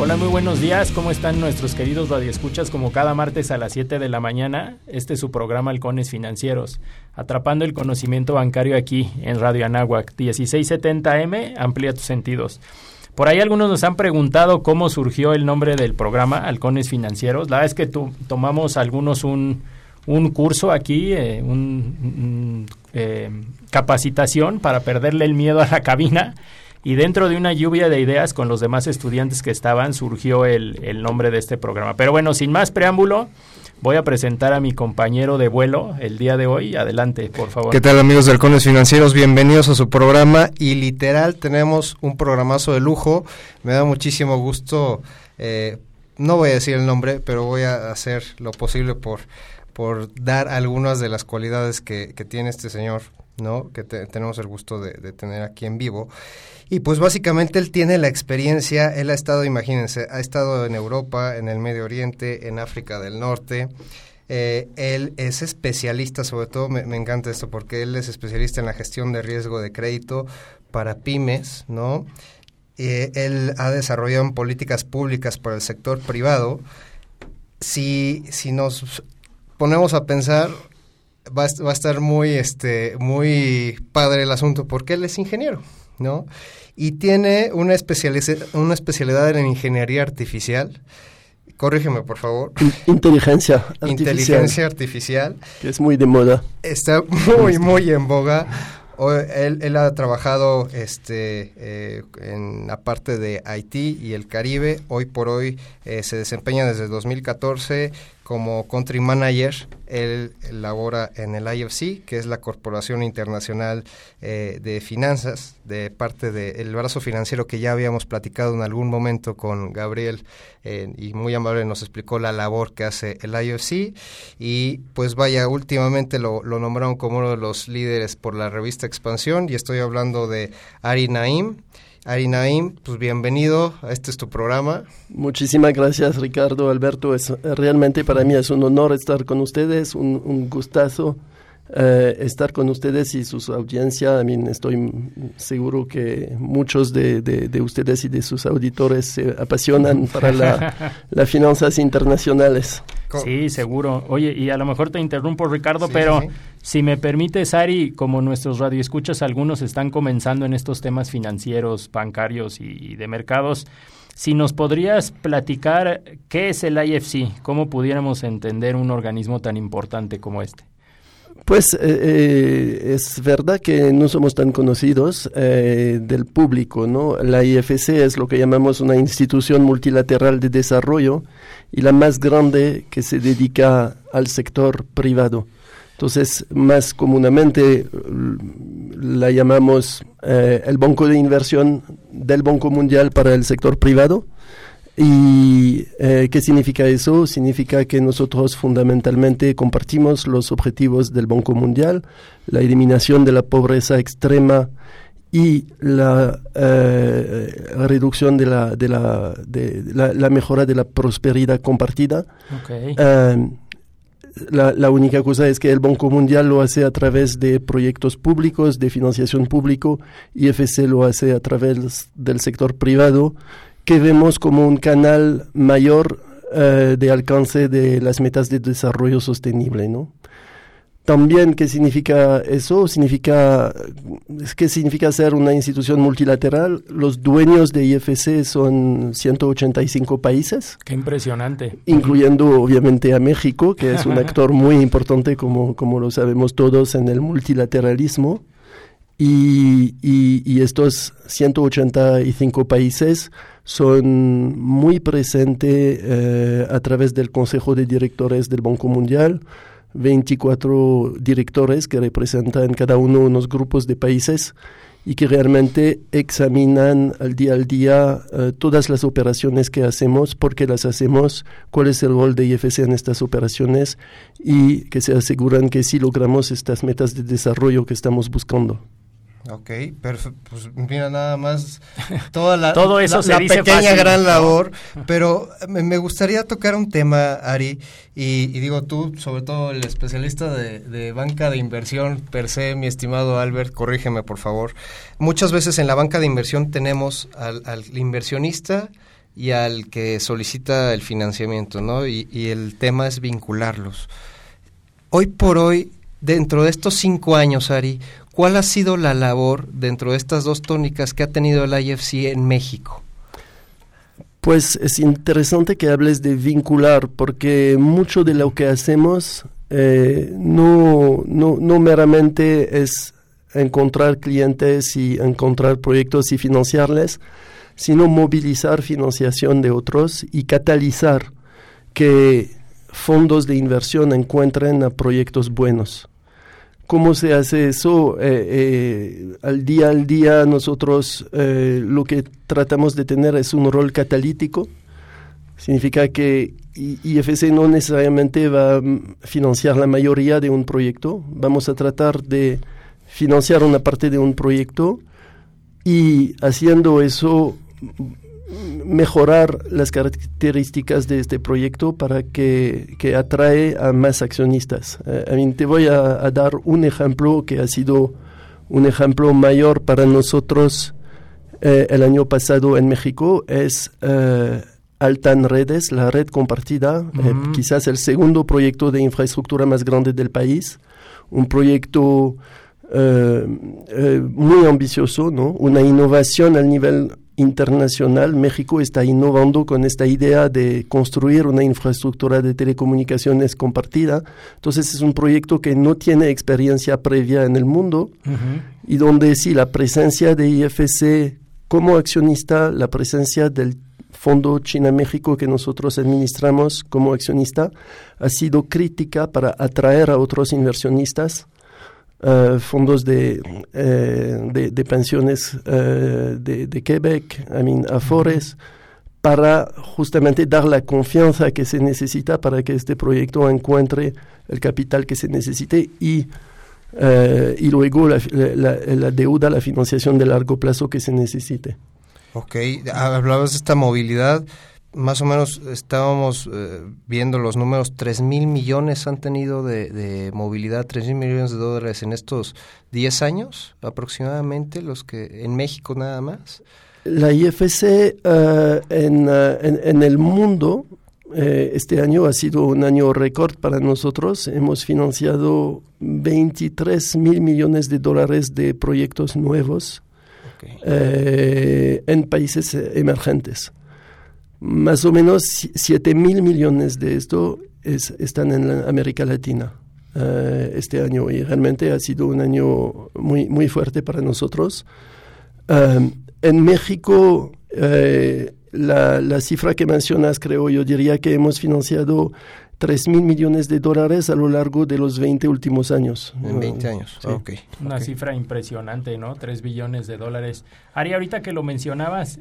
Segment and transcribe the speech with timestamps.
[0.00, 0.92] Hola, muy buenos días.
[0.92, 2.70] ¿Cómo están nuestros queridos radioescuchas?
[2.70, 6.80] Como cada martes a las 7 de la mañana, este es su programa Halcones Financieros,
[7.16, 12.60] atrapando el conocimiento bancario aquí en Radio Anáhuac, 1670M, amplía tus sentidos.
[13.16, 17.50] Por ahí algunos nos han preguntado cómo surgió el nombre del programa Halcones Financieros.
[17.50, 19.62] La verdad es que tu, tomamos algunos un,
[20.06, 23.32] un curso aquí, eh, un, eh,
[23.72, 26.36] capacitación para perderle el miedo a la cabina
[26.88, 30.80] y dentro de una lluvia de ideas con los demás estudiantes que estaban surgió el,
[30.82, 31.96] el, nombre de este programa.
[31.96, 33.28] Pero bueno, sin más preámbulo,
[33.82, 36.76] voy a presentar a mi compañero de vuelo el día de hoy.
[36.76, 37.72] Adelante, por favor.
[37.72, 39.12] ¿Qué tal amigos de Halcones Financieros?
[39.12, 43.26] Bienvenidos a su programa y literal tenemos un programazo de lujo.
[43.64, 45.02] Me da muchísimo gusto,
[45.36, 45.76] eh,
[46.16, 49.20] no voy a decir el nombre, pero voy a hacer lo posible por,
[49.74, 53.02] por dar algunas de las cualidades que, que tiene este señor,
[53.36, 53.72] ¿no?
[53.74, 56.08] Que te, tenemos el gusto de tener aquí en vivo.
[56.70, 61.36] Y pues básicamente él tiene la experiencia, él ha estado, imagínense, ha estado en Europa,
[61.36, 63.68] en el Medio Oriente, en África del Norte.
[64.28, 68.66] Eh, él es especialista, sobre todo me, me, encanta esto porque él es especialista en
[68.66, 70.26] la gestión de riesgo de crédito
[70.70, 72.04] para pymes, ¿no?
[72.78, 76.60] Eh, él ha desarrollado políticas públicas para el sector privado.
[77.60, 79.02] Si, si nos
[79.56, 80.50] ponemos a pensar,
[81.36, 85.60] va, va a estar muy, este, muy padre el asunto porque él es ingeniero,
[85.98, 86.26] ¿no?
[86.76, 87.74] Y tiene una,
[88.52, 90.80] una especialidad en ingeniería artificial.
[91.56, 92.52] Corrígeme, por favor.
[92.86, 93.90] Inteligencia artificial.
[93.90, 95.36] Inteligencia artificial.
[95.60, 96.44] Que es muy de moda.
[96.62, 97.02] Está
[97.38, 98.46] muy, muy en boga.
[99.34, 104.80] Él, él ha trabajado este, eh, en la parte de Haití y el Caribe.
[104.88, 107.92] Hoy por hoy eh, se desempeña desde 2014
[108.28, 109.54] como country manager.
[109.86, 113.84] Él labora en el IFC, que es la Corporación Internacional
[114.20, 119.34] eh, de Finanzas, de parte del brazo financiero que ya habíamos platicado en algún momento
[119.34, 120.24] con Gabriel
[120.62, 123.94] eh, y muy amable nos explicó la labor que hace el IFC.
[124.38, 129.48] Y pues vaya, últimamente lo nombraron como uno de los líderes por la revista Expansión
[129.48, 130.52] y estoy hablando de
[130.82, 131.62] Ari Naim.
[132.08, 134.84] Ari Naim, pues bienvenido, este es tu programa.
[135.10, 140.22] Muchísimas gracias Ricardo, Alberto, es, realmente para mí es un honor estar con ustedes, un,
[140.24, 141.18] un gustazo
[141.70, 144.22] eh, estar con ustedes y su audiencia.
[144.22, 144.90] I mean, estoy
[145.36, 150.94] seguro que muchos de, de, de, ustedes y de sus auditores se apasionan para la,
[151.10, 152.82] las finanzas internacionales.
[153.22, 154.04] Sí, seguro.
[154.08, 156.28] Oye, y a lo mejor te interrumpo, Ricardo, sí, pero sí.
[156.62, 162.60] Si me permites, Ari, como nuestros radioescuchas, algunos están comenzando en estos temas financieros, bancarios
[162.60, 163.66] y, de mercados.
[164.14, 170.18] Si nos podrías platicar qué es el IFC, cómo pudiéramos entender un organismo tan importante
[170.18, 170.64] como este.
[171.44, 177.16] Pues eh, eh, es verdad que no somos tan conocidos eh, del público, ¿no?
[177.16, 181.22] La IFC es lo que llamamos una institución multilateral de desarrollo
[181.72, 185.46] y la más grande que se dedica al sector privado.
[185.98, 187.84] Entonces, más comúnmente
[189.02, 191.82] la llamamos eh, el Banco de Inversión
[192.12, 194.24] del Banco Mundial para el sector privado.
[194.96, 197.26] ¿Y eh, qué significa eso?
[197.26, 202.04] Significa que nosotros fundamentalmente compartimos los objetivos del Banco Mundial,
[202.46, 204.70] la eliminación de la pobreza extrema
[205.32, 211.60] y la eh, reducción de la, de, la, de la, la, mejora de la prosperidad
[211.60, 212.24] compartida.
[212.62, 212.94] Okay.
[212.96, 213.50] Eh,
[214.50, 218.78] la, única cosa es que el Banco Mundial lo hace a través de proyectos públicos,
[218.78, 220.00] de financiación público,
[220.34, 223.34] y FC lo hace a través del sector privado
[223.84, 226.20] que vemos como un canal mayor
[226.52, 230.12] uh, de alcance de las metas de desarrollo sostenible, ¿no?
[231.08, 232.86] También, ¿qué significa eso?
[232.86, 233.72] Significa,
[234.54, 236.84] ¿qué significa ser una institución multilateral?
[236.86, 240.76] Los dueños de IFC son 185 países.
[240.84, 241.78] Qué impresionante.
[241.86, 246.94] Incluyendo, obviamente, a México, que es un actor muy importante, como, como lo sabemos todos,
[246.94, 248.42] en el multilateralismo.
[249.16, 253.32] Y, y, y estos 185 países
[253.64, 259.40] son muy presentes eh, a través del Consejo de Directores del Banco Mundial,
[259.94, 264.54] 24 directores que representan cada uno unos grupos de países
[265.04, 270.54] y que realmente examinan al día al día eh, todas las operaciones que hacemos, por
[270.54, 273.96] qué las hacemos, cuál es el rol de IFC en estas operaciones
[274.38, 278.80] y que se aseguran que sí logramos estas metas de desarrollo que estamos buscando.
[279.50, 279.70] Ok,
[280.02, 280.38] perfecto.
[280.50, 281.80] Pues mira, nada más
[282.32, 284.72] toda la, Todo eso la, pequeña gran labor.
[285.06, 287.78] Pero me, gustaría tocar un tema, Ari,
[288.14, 293.38] y, digo tú, sobre todo el especialista de, banca de inversión per se, mi estimado
[293.38, 294.74] Albert, corrígeme por favor.
[295.18, 298.90] Muchas veces en la banca de inversión tenemos al, inversionista
[299.34, 302.06] y al que solicita el financiamiento, ¿no?
[302.06, 304.10] Y, y el tema es vincularlos.
[305.08, 307.98] Hoy por hoy, dentro de estos cinco años, Ari,
[308.38, 312.26] ¿Cuál ha sido la labor dentro de estas dos tónicas que ha tenido el IFC
[312.30, 313.02] en México?
[314.40, 321.24] Pues es interesante que hables de vincular, porque mucho de lo que hacemos eh, no,
[321.26, 323.12] no, no meramente es
[323.54, 327.18] encontrar clientes y encontrar proyectos y financiarles,
[327.74, 331.32] sino movilizar financiación de otros y catalizar
[331.92, 332.52] que
[332.86, 336.08] fondos de inversión encuentren a proyectos buenos.
[336.88, 338.18] ¿Cómo se hace eso?
[338.18, 343.70] Eh, eh, al día al día nosotros eh, lo que tratamos de tener es un
[343.70, 344.66] rol catalítico.
[345.58, 348.82] Significa que IFC no necesariamente va a
[349.20, 351.22] financiar la mayoría de un proyecto.
[351.28, 352.58] Vamos a tratar de
[353.06, 354.98] financiar una parte de un proyecto
[355.84, 357.58] y haciendo eso
[358.84, 364.98] mejorar las características de este proyecto para que, que atrae a más accionistas.
[365.06, 368.14] Eh, te voy a, dar un ejemplo que ha sido
[368.68, 370.94] un ejemplo mayor para nosotros
[371.60, 374.62] eh, el año pasado en México, es eh,
[374.98, 377.04] Altan Redes, la red compartida,
[377.52, 380.78] quizás el segundo proyecto de infraestructura más grande del país,
[381.30, 382.36] un proyecto
[382.90, 385.50] muy ambicioso, ¿no?
[385.50, 392.42] una innovación al nivel internacional, México está innovando con esta idea de construir una infraestructura
[392.42, 394.22] de telecomunicaciones compartida.
[394.56, 398.10] Entonces es un proyecto que no tiene experiencia previa en el mundo
[398.86, 401.38] y donde sí la presencia de IFC
[401.68, 403.76] como accionista, la presencia del
[404.10, 407.70] Fondo China-México que nosotros administramos como accionista
[408.18, 411.46] ha sido crítica para atraer a otros inversionistas
[412.20, 413.40] eh, fondos de,
[413.72, 418.56] eh, de, pensiones eh, de, de, Quebec, I mean, Afores,
[419.20, 424.14] para justamente dar la confianza que se necesita para que este proyecto encuentre
[424.48, 426.26] el capital que se necesite y,
[427.58, 431.76] y luego la, la, deuda, la financiación de largo plazo que se necesite.
[432.32, 432.56] Ok,
[432.92, 434.44] hablabas de esta movilidad
[434.94, 440.86] más o menos estábamos eh, viendo los números, 3 mil millones han tenido de, movilidad,
[440.86, 442.54] 3 mil millones de dólares en estos
[442.92, 446.62] 10 años aproximadamente, los que en México nada más.
[447.04, 450.86] La IFC eh, eh, en, el mundo
[451.34, 454.48] este año ha sido un año récord para nosotros.
[454.48, 460.02] Hemos financiado 23 mil millones de dólares de proyectos nuevos
[460.82, 463.72] en países emergentes.
[464.60, 465.42] Más o menos
[465.74, 469.72] 7 mil millones de esto es, están en América Latina
[470.14, 474.84] eh, este año y realmente ha sido un año muy, muy fuerte para nosotros.
[475.68, 476.10] Eh,
[476.42, 482.32] en México, eh, la, la, cifra que mencionas, creo yo, diría que hemos financiado
[482.78, 486.34] 3 mil millones de dólares a lo largo de los 20 últimos años.
[486.42, 487.54] En 20 años, sí.
[487.84, 489.36] Una cifra impresionante, ¿no?
[489.36, 490.64] 3 billones de dólares.
[490.94, 492.40] Ari, ahorita que lo mencionabas,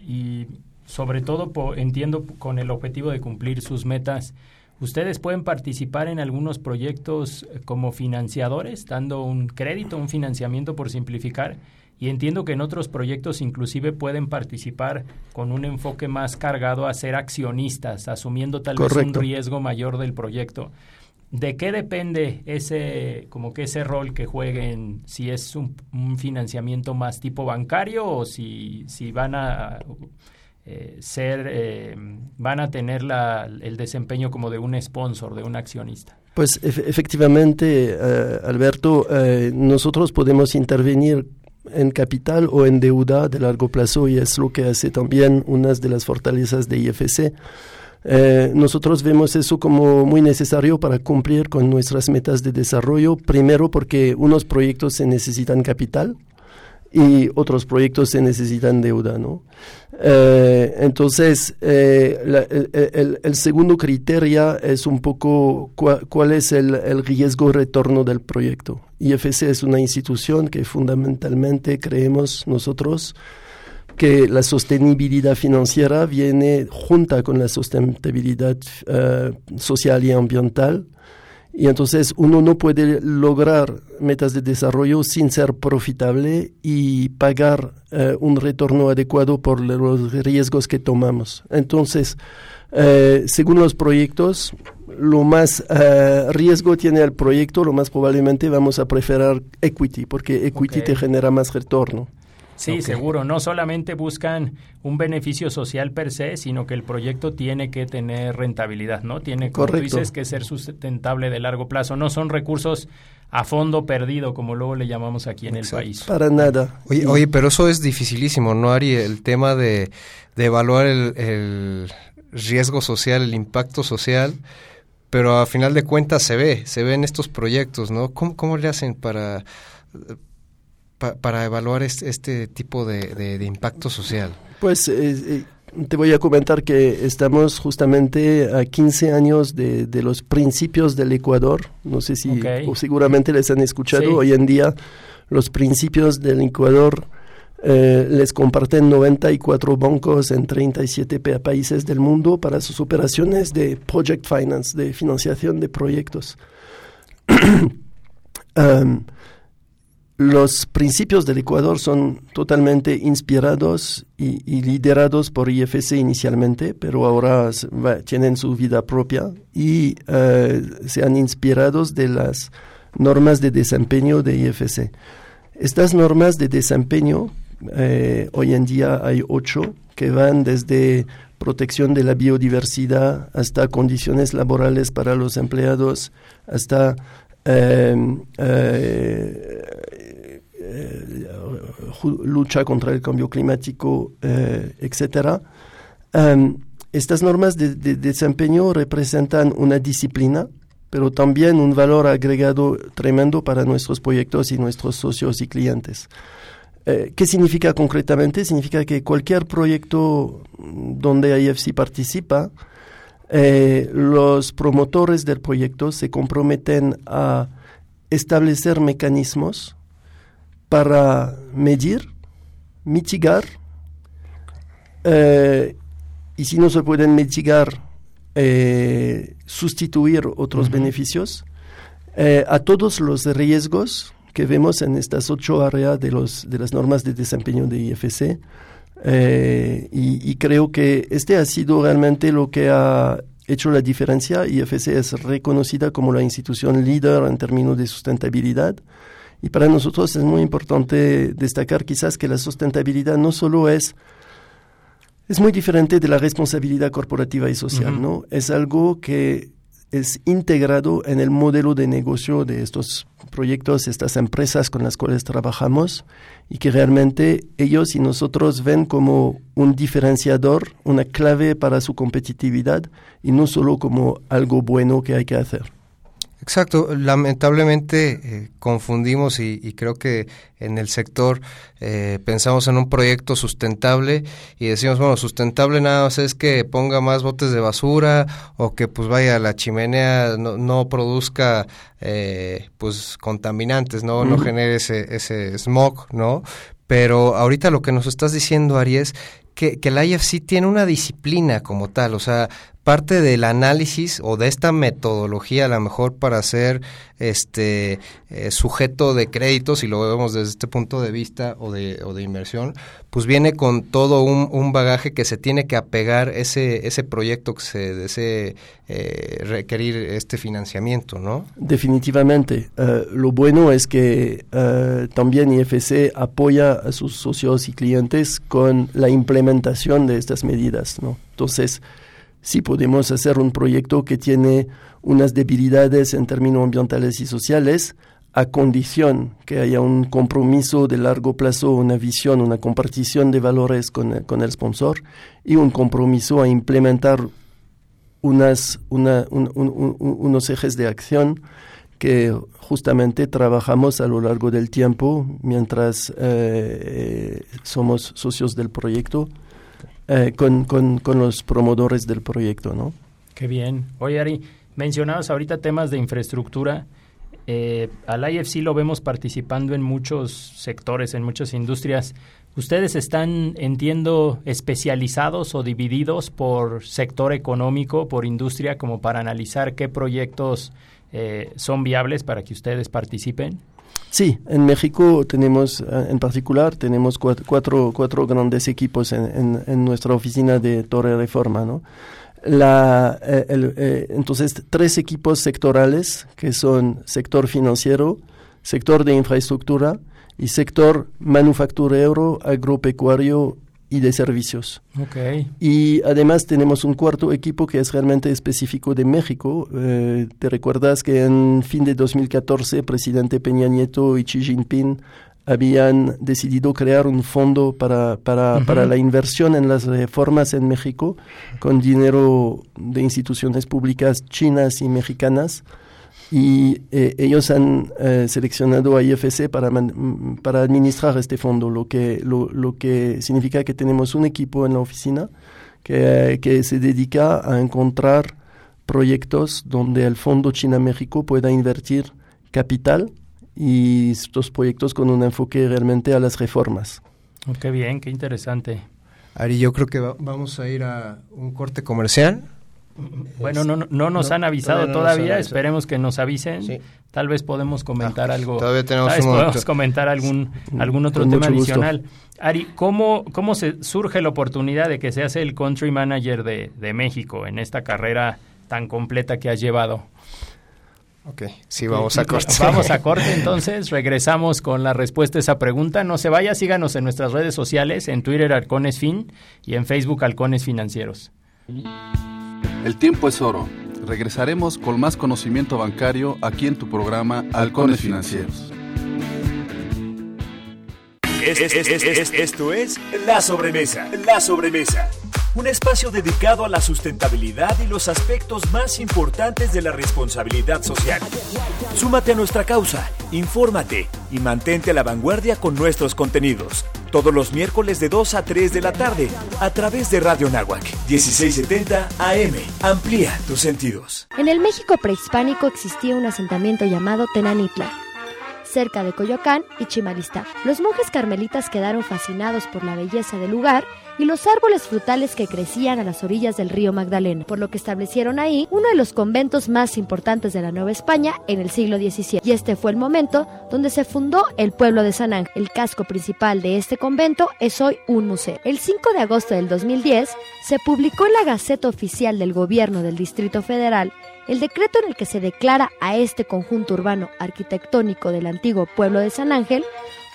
[0.00, 0.46] y
[0.86, 4.34] sobre todo entiendo con el objetivo de cumplir sus metas.
[4.80, 10.90] Ustedes pueden participar en algunos proyectos eh, como financiadores, dando un crédito, un financiamiento por
[10.90, 11.56] simplificar,
[11.98, 16.92] y entiendo que en otros proyectos inclusive pueden participar con un enfoque más cargado a
[16.92, 20.72] ser accionistas, asumiendo tal vez un riesgo mayor del proyecto.
[21.30, 25.00] ¿De qué depende ese, como que ese rol que jueguen?
[25.06, 29.78] Si es un, un financiamiento más tipo bancario o si, si van a
[30.68, 31.94] eh, ser, eh,
[32.38, 36.18] van a tener la, el desempeño como de un sponsor, de un accionista.
[36.34, 39.06] Pues efectivamente, eh, Alberto,
[39.54, 41.24] nosotros podemos intervenir
[41.72, 45.72] en capital o en deuda de largo plazo y es lo que hace también una
[45.72, 47.32] de las fortalezas de IFC.
[48.54, 54.16] nosotros vemos eso como muy necesario para cumplir con nuestras metas de desarrollo, primero porque
[54.16, 56.16] unos proyectos se necesitan capital,
[56.92, 59.42] y otros proyectos se necesitan deuda, ¿no?
[59.98, 68.20] Eh, entonces, eh, el, segundo criterio es un poco cuál es el, riesgo retorno del
[68.20, 68.80] proyecto.
[68.98, 73.14] IFC es una institución que fundamentalmente creemos nosotros
[73.96, 80.86] que la sostenibilidad financiera viene junta con la sostenibilidad eh, social y ambiental
[81.58, 88.14] y entonces uno no puede lograr metas de desarrollo sin ser profitable y pagar eh,
[88.20, 91.44] un retorno adecuado por los riesgos que tomamos.
[91.48, 92.18] Entonces,
[92.72, 94.52] eh, según los proyectos,
[94.98, 100.46] lo más eh, riesgo tiene el proyecto, lo más probablemente vamos a preferir equity, porque
[100.46, 102.08] equity te genera más retorno.
[102.56, 103.24] Sí, seguro.
[103.24, 108.36] No solamente buscan un beneficio social per se, sino que el proyecto tiene que tener
[108.36, 109.20] rentabilidad, ¿no?
[109.20, 111.96] Tiene, como tú dices, que ser sustentable de largo plazo.
[111.96, 112.88] No son recursos
[113.30, 116.02] a fondo perdido, como luego le llamamos aquí en el país.
[116.04, 116.80] Para nada.
[116.88, 118.94] Oye, oye, pero eso es dificilísimo, ¿no, Ari?
[118.94, 119.90] El tema de,
[120.36, 121.90] evaluar el,
[122.32, 124.34] riesgo social, el impacto social
[125.08, 128.12] pero a final de cuentas se ve, se ve en estos proyectos, ¿no?
[128.12, 129.44] ¿Cómo, cómo le hacen para,
[130.98, 134.34] para evaluar este, tipo de, impacto social?
[134.60, 134.94] Pues eh,
[135.26, 135.44] eh,
[135.88, 141.66] te voy a comentar que estamos justamente a 15 años de, los principios del Ecuador.
[141.84, 144.16] No sé si o seguramente les han escuchado.
[144.16, 144.74] Hoy en día
[145.28, 147.06] los principios del Ecuador
[147.62, 154.26] eh, les comparten 94 bancos en 37 países del mundo para sus operaciones de project
[154.26, 156.38] finance, de financiación de proyectos.
[158.58, 159.04] Um,
[160.18, 167.50] los principios del Ecuador son totalmente inspirados y, liderados por IFC inicialmente, pero ahora
[168.04, 172.50] tienen su vida propia y eh, se han inspirado de las
[172.96, 174.90] normas de desempeño de IFC.
[175.54, 177.30] Estas normas de desempeño,
[177.74, 181.06] eh, hoy en día hay ocho, que van desde
[181.38, 186.12] protección de la biodiversidad hasta condiciones laborales para los empleados,
[186.46, 186.96] hasta
[187.48, 187.94] eh,
[188.38, 189.62] eh,
[192.02, 195.42] lucha contra el cambio climático, eh, etcétera.
[196.12, 196.56] Em,
[196.92, 200.48] estas normas de, desempeño representan una disciplina,
[200.90, 206.08] pero también un valor agregado tremendo para nuestros proyectos y nuestros socios y clientes.
[206.86, 208.44] Eh, ¿Qué significa concretamente?
[208.44, 212.50] Significa que cualquier proyecto donde IFC participa,
[213.28, 217.48] los promotores del proyecto se comprometen a
[218.08, 219.76] establecer mecanismos
[220.68, 222.08] para medir,
[222.84, 223.44] mitigar,
[225.04, 225.76] eh,
[226.36, 227.82] y si no se pueden mitigar,
[228.34, 231.44] eh, sustituir otros beneficios
[232.16, 236.74] eh, a todos los riesgos que vemos en estas ocho áreas de, los, de las
[236.74, 238.38] normas de desempeño de IFC.
[239.92, 244.46] y, y, creo que este ha sido realmente lo que ha hecho la diferencia.
[244.46, 248.76] IFC es reconocida como la institución líder en términos de sustentabilidad.
[249.42, 253.94] Y para nosotros es muy importante destacar quizás que la sustentabilidad no solo es
[255.28, 258.24] es muy diferente de la responsabilidad corporativa y social, ¿no?
[258.30, 259.50] Es algo que
[259.90, 265.24] es integrado en el modelo de negocio de estos proyectos, estas empresas con las cuales
[265.24, 266.04] trabajamos
[266.48, 272.84] y que realmente ellos y nosotros ven como un diferenciador, una clave para su competitividad
[273.22, 275.75] y no solo como algo bueno que hay que hacer.
[276.42, 280.28] Exacto, lamentablemente eh, confundimos y, creo que
[280.58, 281.40] en el sector
[281.80, 284.22] eh, pensamos en un proyecto sustentable
[284.58, 288.86] y decimos, bueno, sustentable nada más es que ponga más botes de basura o que
[288.86, 291.66] pues vaya la chimenea no, no produzca
[292.00, 296.42] eh, pues contaminantes, no, no genere ese, ese smog, ¿no?
[296.86, 299.14] Pero ahorita lo que nos estás diciendo, Aries,
[299.54, 302.48] que, que la IFC tiene una disciplina como tal, o sea,
[302.86, 306.82] parte del análisis o de esta metodología a lo mejor para ser
[307.18, 307.98] este
[308.30, 312.14] eh, sujeto de créditos si lo vemos desde este punto de vista o de, o
[312.14, 312.74] de inversión
[313.10, 317.62] pues viene con todo un, bagaje que se tiene que apegar ese ese proyecto que
[317.62, 318.54] se desee
[318.86, 322.70] eh, requerir este financiamiento no definitivamente.
[322.76, 324.44] Eh, lo bueno es que
[325.12, 331.18] también IFC apoya a sus socios y clientes con la implementación de estas medidas no
[331.32, 331.82] entonces
[332.46, 334.68] sí podemos hacer un proyecto que tiene
[335.02, 337.96] unas debilidades en términos ambientales y sociales,
[338.32, 343.90] a condición que haya un compromiso de largo plazo, una visión, una compartición de valores
[343.90, 345.02] con, el sponsor
[345.42, 347.26] y un compromiso a implementar
[348.22, 348.78] unos
[350.48, 351.40] ejes de acción
[351.98, 359.28] que justamente trabajamos a lo largo del tiempo mientras eh, somos socios del proyecto
[360.08, 362.92] eh, con, con, con, los promotores del proyecto, ¿no?
[363.34, 363.86] Qué bien.
[363.98, 364.40] Oye, Ari,
[364.76, 366.86] mencionabas ahorita temas de infraestructura.
[367.48, 372.14] Eh, al IFC lo vemos participando en muchos sectores, en muchas industrias.
[372.56, 379.88] ¿Ustedes están, entiendo, especializados o divididos por sector económico, por industria, como para analizar qué
[379.88, 380.72] proyectos
[381.12, 383.58] eh, son viables para que ustedes participen?
[384.10, 390.58] Sí, en México tenemos, eh, en particular, tenemos cuatro, cuatro, grandes equipos en, nuestra oficina
[390.58, 391.82] de Torre Reforma, ¿no?
[392.42, 398.18] La, eh, eh, entonces, tres equipos sectorales que son sector financiero,
[398.62, 399.98] sector de infraestructura
[400.38, 404.82] y sector manufacturero, agropecuario y de servicios.
[404.98, 405.50] Okay.
[405.60, 409.68] Y además tenemos un cuarto equipo que es realmente específico de México.
[409.74, 415.00] Eh, ¿Te recuerdas que en fin de 2014 presidente Peña Nieto y Xi Jinping
[415.46, 421.16] habían decidido crear un fondo para, para, para, la inversión en las reformas en México
[421.60, 425.62] con dinero de instituciones públicas chinas y mexicanas?
[426.30, 429.70] Y eh, ellos han eh, seleccionado a IFC para,
[430.42, 434.72] para administrar este fondo, lo que, lo, lo, que significa que tenemos un equipo en
[434.72, 435.30] la oficina
[435.82, 438.34] que, que se dedica a encontrar
[438.86, 442.12] proyectos donde el Fondo China-México pueda invertir
[442.50, 443.12] capital
[443.54, 447.02] y estos proyectos con un enfoque realmente a las reformas.
[447.48, 448.82] Oh, qué bien, qué interesante.
[449.34, 452.44] Ari, yo creo que vamos a ir a un corte comercial
[453.38, 456.82] bueno, no, no nos han avisado todavía, esperemos que nos avisen.
[457.10, 458.58] Tal vez podemos comentar ah, algo.
[458.58, 462.04] Todavía tenemos podemos comentar algún, algún otro tema adicional.
[462.38, 466.92] Ari, ¿cómo, ¿cómo se surge la oportunidad de que seas el country manager de, de
[466.92, 468.38] México en esta carrera
[468.68, 470.02] tan completa que has llevado?
[471.28, 472.52] Ok, sí, vamos a corte.
[472.60, 476.04] Vamos a corte, entonces regresamos con la respuesta a esa pregunta.
[476.04, 479.32] No se vaya, síganos en nuestras redes sociales, en Twitter Halcones Fin
[479.64, 481.32] y en Facebook Halcones Financieros.
[482.84, 483.68] El tiempo es oro.
[484.06, 488.72] Regresaremos con más conocimiento bancario aquí en tu programa Halcones Financieros.
[491.42, 494.08] esto es La Sobremesa.
[494.24, 495.10] La Sobremesa.
[495.56, 501.20] Un espacio dedicado a la sustentabilidad y los aspectos más importantes de la responsabilidad social.
[501.94, 506.84] Súmate a nuestra causa, infórmate y mantente a la vanguardia con nuestros contenidos
[507.16, 510.84] todos los miércoles de 2 a 3 de la tarde a través de Radio Nahuac
[511.08, 512.54] 1670 AM.
[512.82, 514.28] Amplía tus sentidos.
[514.36, 517.90] En el México prehispánico existía un asentamiento llamado Tenanitla
[518.76, 520.44] cerca de Coyoacán y Chimalistá.
[520.66, 523.84] Los monjes carmelitas quedaron fascinados por la belleza del lugar
[524.18, 527.78] y los árboles frutales que crecían a las orillas del río Magdalena, por lo que
[527.78, 531.96] establecieron ahí uno de los conventos más importantes de la Nueva España en el siglo
[531.96, 532.42] XVII.
[532.44, 535.52] Y este fue el momento donde se fundó el pueblo de San Ángel.
[535.54, 538.58] El casco principal de este convento es hoy un museo.
[538.62, 540.28] El 5 de agosto del 2010
[540.66, 544.12] se publicó en la Gaceta Oficial del Gobierno del Distrito Federal
[544.48, 549.18] el decreto en el que se declara a este conjunto urbano arquitectónico del antiguo pueblo
[549.18, 549.84] de San Ángel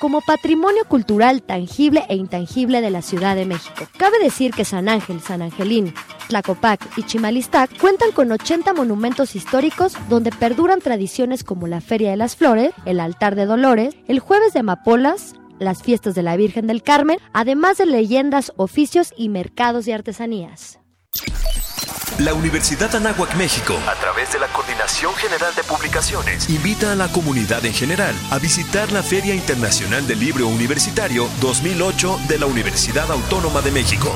[0.01, 3.85] como patrimonio cultural tangible e intangible de la Ciudad de México.
[3.97, 5.93] Cabe decir que San Ángel, San Angelín,
[6.27, 12.17] Tlacopac y Chimalistac cuentan con 80 monumentos históricos donde perduran tradiciones como la Feria de
[12.17, 16.65] las Flores, el Altar de Dolores, el Jueves de Amapolas, las fiestas de la Virgen
[16.65, 20.79] del Carmen, además de leyendas, oficios y mercados de artesanías.
[22.23, 27.11] La Universidad Anáhuac México, a través de la Coordinación General de Publicaciones, invita a la
[27.11, 33.11] comunidad en general a visitar la Feria Internacional del Libro Universitario 2008 de la Universidad
[33.11, 34.13] Autónoma de México.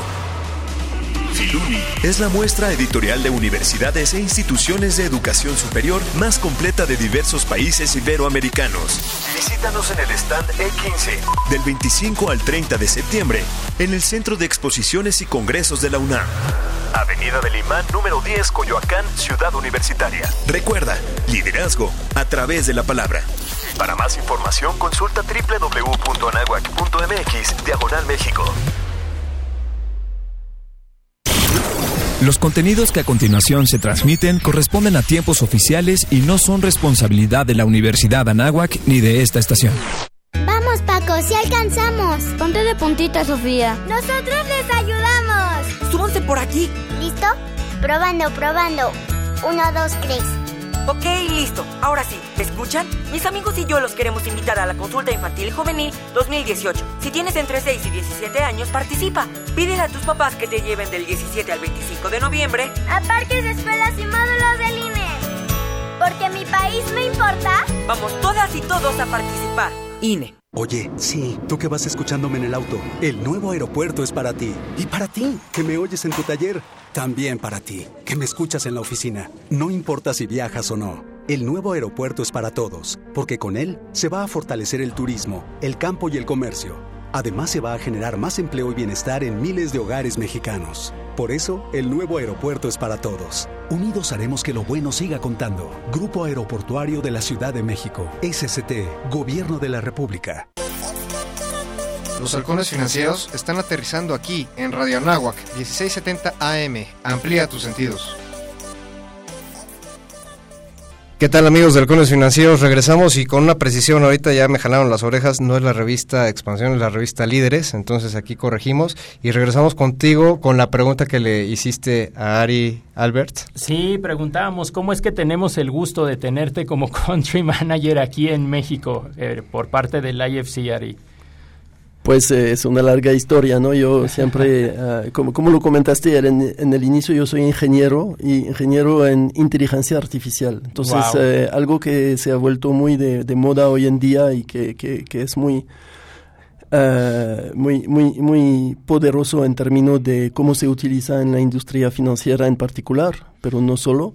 [1.35, 6.95] Filuni es la muestra editorial de universidades e instituciones de educación superior más completa de
[6.95, 9.01] diversos países iberoamericanos.
[9.35, 13.43] Visítanos en el stand E15 del 25 al 30 de septiembre
[13.79, 16.25] en el Centro de Exposiciones y Congresos de la UNAM.
[16.93, 20.29] Avenida del Imán número 10, Coyoacán, Ciudad Universitaria.
[20.47, 23.25] Recuerda, liderazgo a través de la palabra.
[23.77, 28.45] Para más información consulta www.anahuac.mx, Diagonal México.
[32.25, 37.45] Los contenidos que a continuación se transmiten corresponden a tiempos oficiales y no son responsabilidad
[37.45, 39.71] de la Universidad Anáhuac ni de esta estación.
[40.33, 42.23] Vamos, Paco, si alcanzamos.
[42.39, 43.77] Ponte de puntita, Sofía.
[43.87, 45.91] Nosotros les ayudamos.
[45.91, 46.67] Súbanse por aquí.
[46.99, 47.27] ¿Listo?
[47.79, 48.91] Probando, probando.
[49.47, 50.23] Uno, dos, tres.
[50.87, 51.65] Ok, listo.
[51.81, 52.87] Ahora sí, ¿me escuchan?
[53.11, 56.85] Mis amigos y yo los queremos invitar a la consulta infantil juvenil 2018.
[56.99, 59.25] Si tienes entre 6 y 17 años, participa.
[59.55, 63.45] Pídele a tus papás que te lleven del 17 al 25 de noviembre a parques,
[63.45, 65.07] escuelas y módulos del INE.
[65.99, 67.65] Porque mi país me importa.
[67.87, 69.71] Vamos todas y todos a participar.
[70.01, 70.35] INE.
[70.57, 74.53] Oye, sí, tú que vas escuchándome en el auto, el nuevo aeropuerto es para ti.
[74.77, 76.61] Y para ti, que me oyes en tu taller,
[76.93, 79.29] también para ti, que me escuchas en la oficina.
[79.49, 81.03] No importa si viajas o no.
[81.27, 85.43] El nuevo aeropuerto es para todos, porque con él se va a fortalecer el turismo,
[85.59, 86.77] el campo y el comercio.
[87.11, 90.93] Además se va a generar más empleo y bienestar en miles de hogares mexicanos.
[91.17, 93.49] Por eso, el nuevo aeropuerto es para todos.
[93.69, 95.71] Unidos haremos que lo bueno siga contando.
[95.91, 98.09] Grupo Aeroportuario de la Ciudad de México.
[98.21, 100.49] SCT, Gobierno de la República.
[102.19, 106.85] Los halcones financieros están aterrizando aquí, en Radio Anáhuac, 1670 AM.
[107.03, 108.15] Amplía tus sentidos.
[111.17, 112.59] ¿Qué tal amigos de Halcones Financieros?
[112.59, 116.27] Regresamos y con una precisión, ahorita ya me jalaron las orejas, no es la revista
[116.27, 121.21] Expansión, es la revista Líderes, entonces aquí corregimos y regresamos contigo con la pregunta que
[121.21, 123.37] le hiciste a Ari Albert.
[123.55, 128.49] Sí, preguntábamos cómo es que tenemos el gusto de tenerte como country manager aquí en
[128.49, 130.97] México eh, por parte del IFC, Ari.
[132.05, 133.73] Pues eh, es una larga historia, ¿no?
[133.73, 138.45] Yo siempre, uh, como, como, lo comentaste en, en, el inicio, yo soy ingeniero y
[138.45, 140.61] ingeniero en inteligencia artificial.
[140.63, 141.19] Entonces, wow.
[141.19, 144.75] eh, algo que se ha vuelto muy de, de, moda hoy en día y que,
[144.75, 145.65] que, que es muy,
[146.71, 152.45] uh, muy, muy, muy poderoso en términos de cómo se utiliza en la industria financiera
[152.45, 154.13] en particular, pero no solo.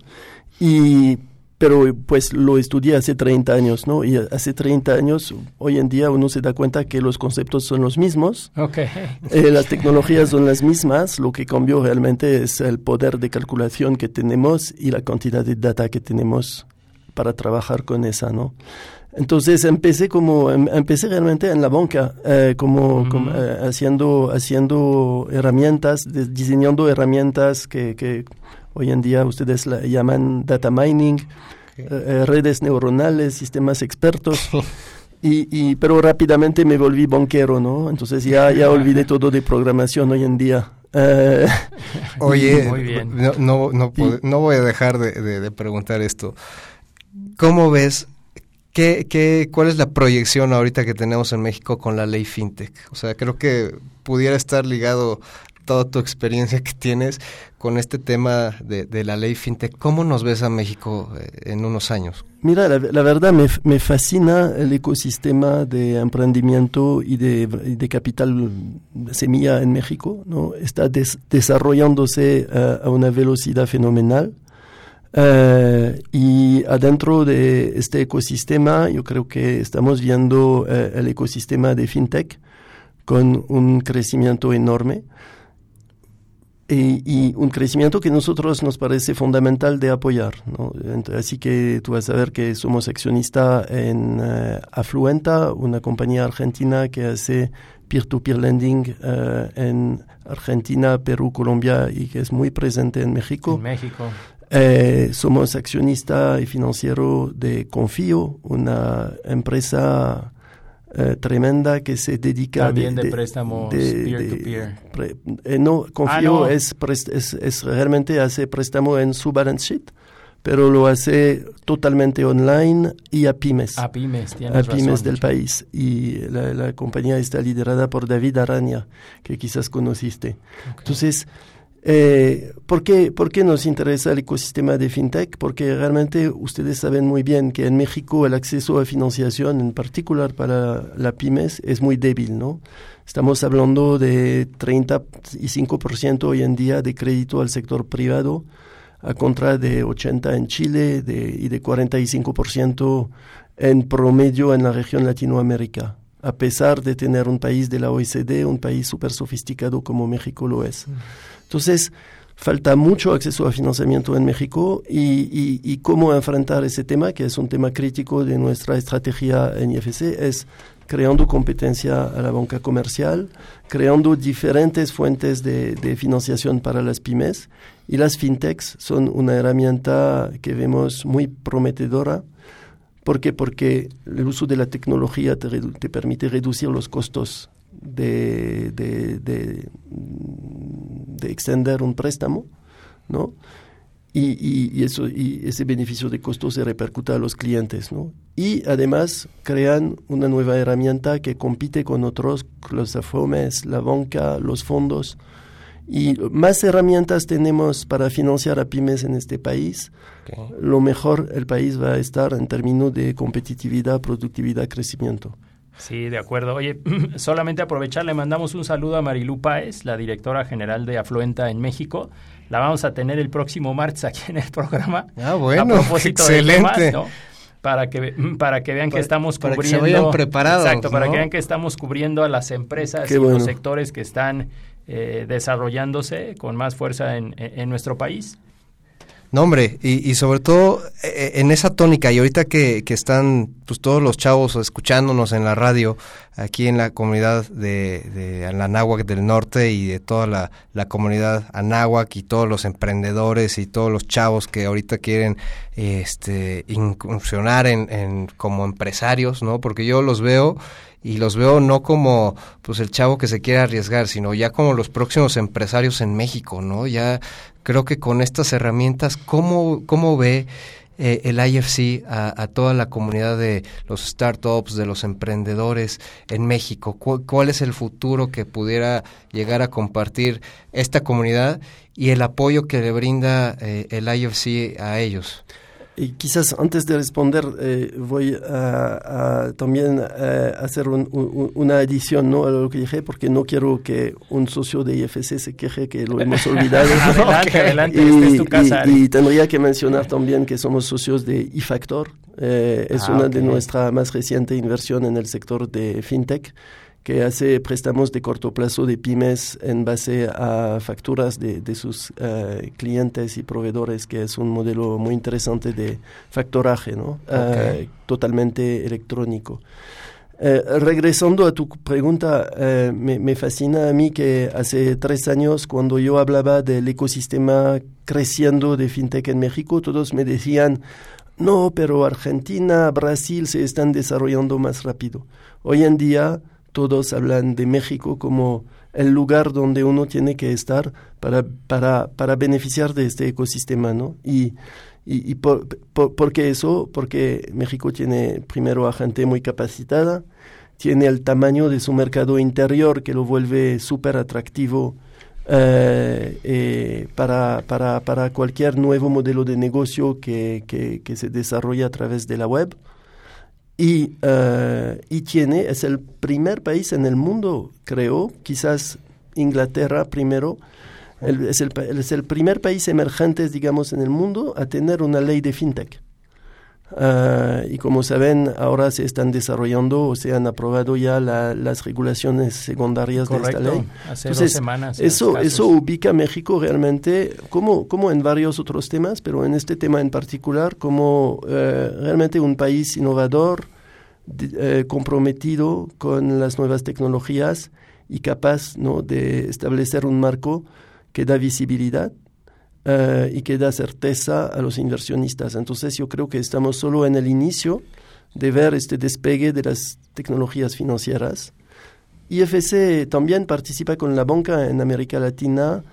[0.60, 1.18] Y
[1.60, 4.02] pero pues lo estudié hace 30 años, ¿no?
[4.02, 7.82] Y hace 30 años, hoy en día uno se da cuenta que los conceptos son
[7.82, 8.86] los mismos, okay.
[9.30, 13.96] eh, las tecnologías son las mismas, lo que cambió realmente es el poder de calculación
[13.96, 16.66] que tenemos y la cantidad de data que tenemos
[17.12, 18.54] para trabajar con esa, ¿no?
[19.12, 23.08] Entonces empecé como em, empecé realmente en la banca, eh, como, mm.
[23.10, 28.24] como eh, haciendo haciendo herramientas, de, diseñando herramientas que, que
[28.72, 31.16] Hoy en día ustedes la llaman data mining,
[31.72, 31.86] okay.
[31.90, 34.50] eh, redes neuronales, sistemas expertos.
[35.22, 37.90] Y, y, pero rápidamente me volví banquero, ¿no?
[37.90, 40.72] Entonces ya, ya olvidé todo de programación hoy en día.
[40.94, 41.46] Uh,
[42.20, 43.14] Oye, Muy bien.
[43.14, 46.34] no, no, no, no, voy a dejar de, de, de, preguntar esto.
[47.36, 48.08] ¿Cómo ves,
[48.72, 52.72] qué, qué, cuál es la proyección ahorita que tenemos en México con la ley FinTech?
[52.90, 55.20] O sea, creo que pudiera estar ligado
[55.70, 57.20] toda tu experiencia que tienes
[57.56, 59.78] con este tema de, la ley fintech.
[59.78, 62.24] ¿Cómo nos ves a México eh, en unos años?
[62.42, 68.50] Mira, la, verdad me, fascina el ecosistema de emprendimiento y de, de capital
[69.12, 70.24] semilla en México.
[70.26, 70.54] ¿no?
[70.54, 72.48] Está des, desarrollándose
[72.82, 74.32] a una velocidad fenomenal.
[75.12, 80.66] Uh, y adentro de este ecosistema, yo creo que estamos viendo uh,
[80.98, 82.40] el ecosistema de fintech
[83.04, 85.02] con un crecimiento enorme.
[86.70, 90.34] Y, y, un crecimiento que nosotros nos parece fundamental de apoyar.
[90.46, 90.72] ¿no?
[91.16, 96.88] Así que tú vas a ver que somos accionistas en uh, Afluenta, una compañía argentina
[96.88, 97.50] que hace
[97.88, 103.54] peer-to-peer -peer lending uh, en Argentina, Perú, Colombia y que es muy presente en México.
[103.56, 104.04] En México.
[104.50, 110.32] Eh, somos accionista y financiero de Confío, una empresa
[110.92, 115.56] Uh, tremenda que se dedica también de, de, de préstamos peer to peer pre, eh,
[115.56, 116.46] no confío ah, no.
[116.48, 116.74] Es,
[117.12, 119.92] es, es, realmente hace préstamo en su balance sheet
[120.42, 123.78] pero lo hace totalmente online y a pymes.
[123.78, 125.66] A pymes, a pymes razón, del país.
[125.70, 128.86] Y la, la, compañía está liderada por David Araña
[129.22, 130.38] que quizás conociste.
[130.62, 130.74] Okay.
[130.78, 131.28] entonces
[131.82, 135.38] eh, ¿por, qué, ¿Por qué nos interesa el ecosistema de fintech?
[135.38, 140.34] Porque realmente ustedes saben muy bien que en México el acceso a financiación, en particular
[140.34, 142.60] para la pymes, es muy débil, ¿no?
[143.06, 148.44] Estamos hablando de 35% hoy en día de crédito al sector privado,
[149.00, 153.08] a contra de 80 en Chile de, y de 45%
[153.56, 158.44] en promedio en la región Latinoamérica a pesar de tener un país de la OECD,
[158.44, 160.86] un país súper sofisticado como México lo es.
[161.50, 161.92] Entonces,
[162.36, 167.24] falta mucho acceso a financiamiento en México y, y, y, cómo enfrentar ese tema, que
[167.24, 170.46] es un tema crítico de nuestra estrategia en IFC, es
[170.86, 173.30] creando competencia a la banca comercial,
[173.66, 177.50] creando diferentes fuentes de, de financiación para las pymes
[177.88, 182.22] y las fintechs son una herramienta que vemos muy prometedora.
[183.02, 183.32] ¿Por qué?
[183.32, 189.68] Porque el uso de la tecnología te, te permite reducir los costos de, de, de,
[189.90, 192.46] de extender un préstamo,
[193.08, 193.34] ¿no?
[194.12, 198.12] Y, y, y, eso, y ese beneficio de costo se repercuta a los clientes, ¿no?
[198.34, 204.64] Y además crean una nueva herramienta que compite con otros, los AFOMES, la banca, los
[204.64, 205.16] fondos,
[205.92, 209.90] Y más herramientas tenemos para financiar a pymes en este país,
[210.60, 215.36] lo mejor el país va a estar en términos de competitividad, productividad, crecimiento.
[215.80, 216.54] Sí, de acuerdo.
[216.54, 216.80] Oye,
[217.16, 221.60] solamente aprovechar, le mandamos un saludo a Marilu Páez, la directora general de Afluenta en
[221.60, 222.10] México.
[222.48, 225.06] La vamos a tener el próximo martes aquí en el programa.
[225.16, 226.92] Ah, bueno, a propósito excelente.
[226.92, 227.04] De
[227.60, 231.10] para que para que vean que estamos para cubriendo que se vayan preparados, exacto para
[231.10, 234.48] que vean que estamos cubriendo a las empresas y los sectores que están
[234.86, 238.38] eh, desarrollándose con más fuerza en, en nuestro país
[239.32, 243.50] no, hombre, y, y, sobre todo eh, en esa tónica, y ahorita que, que, están
[243.64, 245.96] pues, todos los chavos escuchándonos en la radio,
[246.34, 251.44] aquí en la comunidad de, de Anáhuac del Norte y de toda la, la, comunidad
[251.52, 255.36] Anáhuac y todos los emprendedores y todos los chavos que ahorita quieren
[255.76, 259.60] este, incursionar en, en como empresarios, ¿no?
[259.60, 260.56] Porque yo los veo
[261.02, 264.74] y los veo no como pues el chavo que se quiere arriesgar, sino ya como
[264.74, 266.86] los próximos empresarios en México, ¿no?
[266.86, 267.20] Ya
[267.62, 270.46] creo que con estas herramientas, ¿cómo, cómo ve
[270.98, 276.98] eh, el IFC a, toda la comunidad de los startups, de los emprendedores en México?
[276.98, 281.60] ¿Cuál, es el futuro que pudiera llegar a compartir esta comunidad
[281.94, 285.44] y el apoyo que le brinda eh, el IFC a ellos?
[286.00, 292.46] Y quizás antes de responder eh, voy a, también eh, hacer una adición ¿no?
[292.46, 296.06] a lo que dije, porque no quiero que un socio de IFC se queje que
[296.06, 296.88] lo hemos olvidado.
[297.02, 298.82] adelante, adelante, y, es tu casa.
[298.86, 302.08] Y, tendría que mencionar también que somos socios de iFactor.
[302.38, 306.54] Eh, es ah, una de nuestras más recientes inversiones en el sector de FinTech
[307.10, 312.10] que hace préstamos de corto plazo de pymes en base a facturas de, de sus
[312.10, 315.98] uh, clientes y proveedores, que es un modelo muy interesante de
[316.30, 317.18] factoraje, ¿no?
[317.26, 319.60] Uh, totalmente electrónico.
[320.38, 322.48] Uh, regresando a tu pregunta,
[322.94, 328.76] me, me, fascina a mí que hace tres años, cuando yo hablaba del ecosistema creciendo
[328.76, 330.80] de fintech en México, todos me decían,
[331.38, 335.26] no, pero Argentina, Brasil se están desarrollando más rápido.
[335.62, 336.40] Hoy en día,
[336.72, 342.36] todos hablan de México como el lugar donde uno tiene que estar para, para, para
[342.36, 344.16] beneficiar de este ecosistema, ¿no?
[344.24, 344.54] Y,
[345.06, 346.88] y, por, por, qué eso?
[346.92, 350.22] Porque México tiene primero a gente muy capacitada,
[350.76, 354.94] tiene el tamaño de su mercado interior que lo vuelve súper atractivo
[355.48, 361.86] eh, eh, para, para, para, cualquier nuevo modelo de negocio que, que, que se desarrolla
[361.86, 362.76] a través de la web
[363.80, 368.98] y, uh, y tiene, es el primer país en el mundo, creo, quizás
[369.34, 370.58] Inglaterra primero,
[371.22, 375.22] el, es, el, es, el, primer país emergente, digamos, en el mundo a tener una
[375.22, 376.02] ley de fintech.
[376.92, 381.84] Uh, y como saben, ahora se están desarrollando o se han aprobado ya la, las
[381.84, 383.60] regulaciones secundarias Correcto.
[383.60, 383.88] de esta ley.
[384.08, 385.00] Hace Entonces, dos semanas.
[385.00, 389.76] Eso, eso ubica a México realmente, como, como en varios otros temas, pero en este
[389.76, 393.66] tema en particular, como uh, realmente un país innovador,
[394.26, 397.70] uh, comprometido con las nuevas tecnologías
[398.08, 399.02] y capaz ¿no?
[399.02, 400.64] de establecer un marco
[401.12, 402.12] que da visibilidad
[402.82, 405.54] Uh, y que da certeza a los inversionistas.
[405.54, 407.82] Entonces yo creo que estamos solo en el inicio
[408.34, 411.52] de ver este despegue de las tecnologías financieras.
[412.30, 415.84] IFC también participa con la banca en América Latina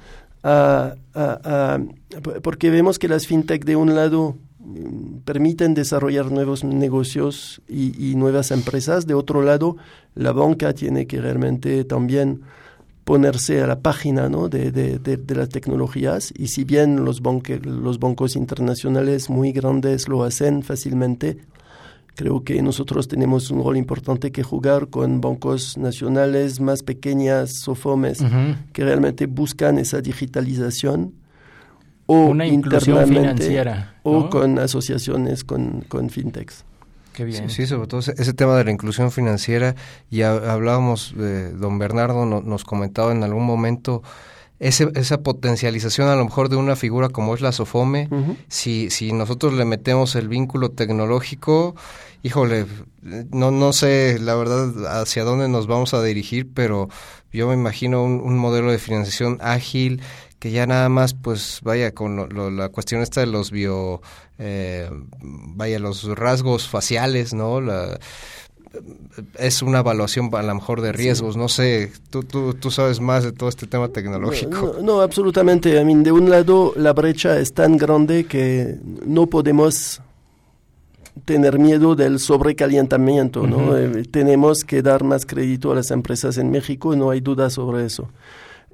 [2.41, 8.51] porque vemos que las fintech de un lado mm, permiten desarrollar nuevos negocios y, nuevas
[8.51, 9.77] empresas, de otro lado
[10.15, 12.41] la banca tiene que realmente también
[13.07, 14.49] ponerse a la página ¿no?
[14.49, 17.21] de, de, de, las tecnologías y si bien los,
[17.63, 21.37] los bancos internacionales muy grandes lo hacen fácilmente,
[22.15, 28.25] creo que nosotros tenemos un rol importante que jugar con bancos nacionales más pequeñas, SOFOMES,
[28.73, 31.13] que realmente buscan esa digitalización
[32.07, 36.65] o Una inclusión financiera o con asociaciones con, con fintechs.
[37.49, 39.75] Sí, sobre todo ese, tema de la inclusión financiera,
[40.09, 44.03] y hablábamos, de, don Bernardo nos comentaba en algún momento
[44.59, 48.09] ese, esa potencialización a lo mejor de una figura como es la SOFOME,
[48.47, 51.75] si, si nosotros le metemos el vínculo tecnológico,
[52.23, 52.65] híjole,
[53.01, 56.89] no, no sé la verdad hacia dónde nos vamos a dirigir, pero
[57.31, 60.01] yo me imagino un, un modelo de financiación ágil,
[60.39, 64.01] que ya nada más pues vaya con la cuestión esta de los bio
[64.37, 64.89] eh,
[65.21, 67.99] vaya los rasgos faciales no la
[69.39, 73.23] es una evaluación a lo mejor de riesgos, no sé, tú, tú, tú, sabes más
[73.23, 74.75] de todo este tema tecnológico.
[74.81, 80.01] No, absolutamente, I mean, de un lado la brecha es tan grande que no podemos
[81.25, 83.75] tener miedo del sobrecalentamiento, ¿no?
[83.77, 87.85] Eh, tenemos que dar más crédito a las empresas en México, no hay duda sobre
[87.85, 88.09] eso.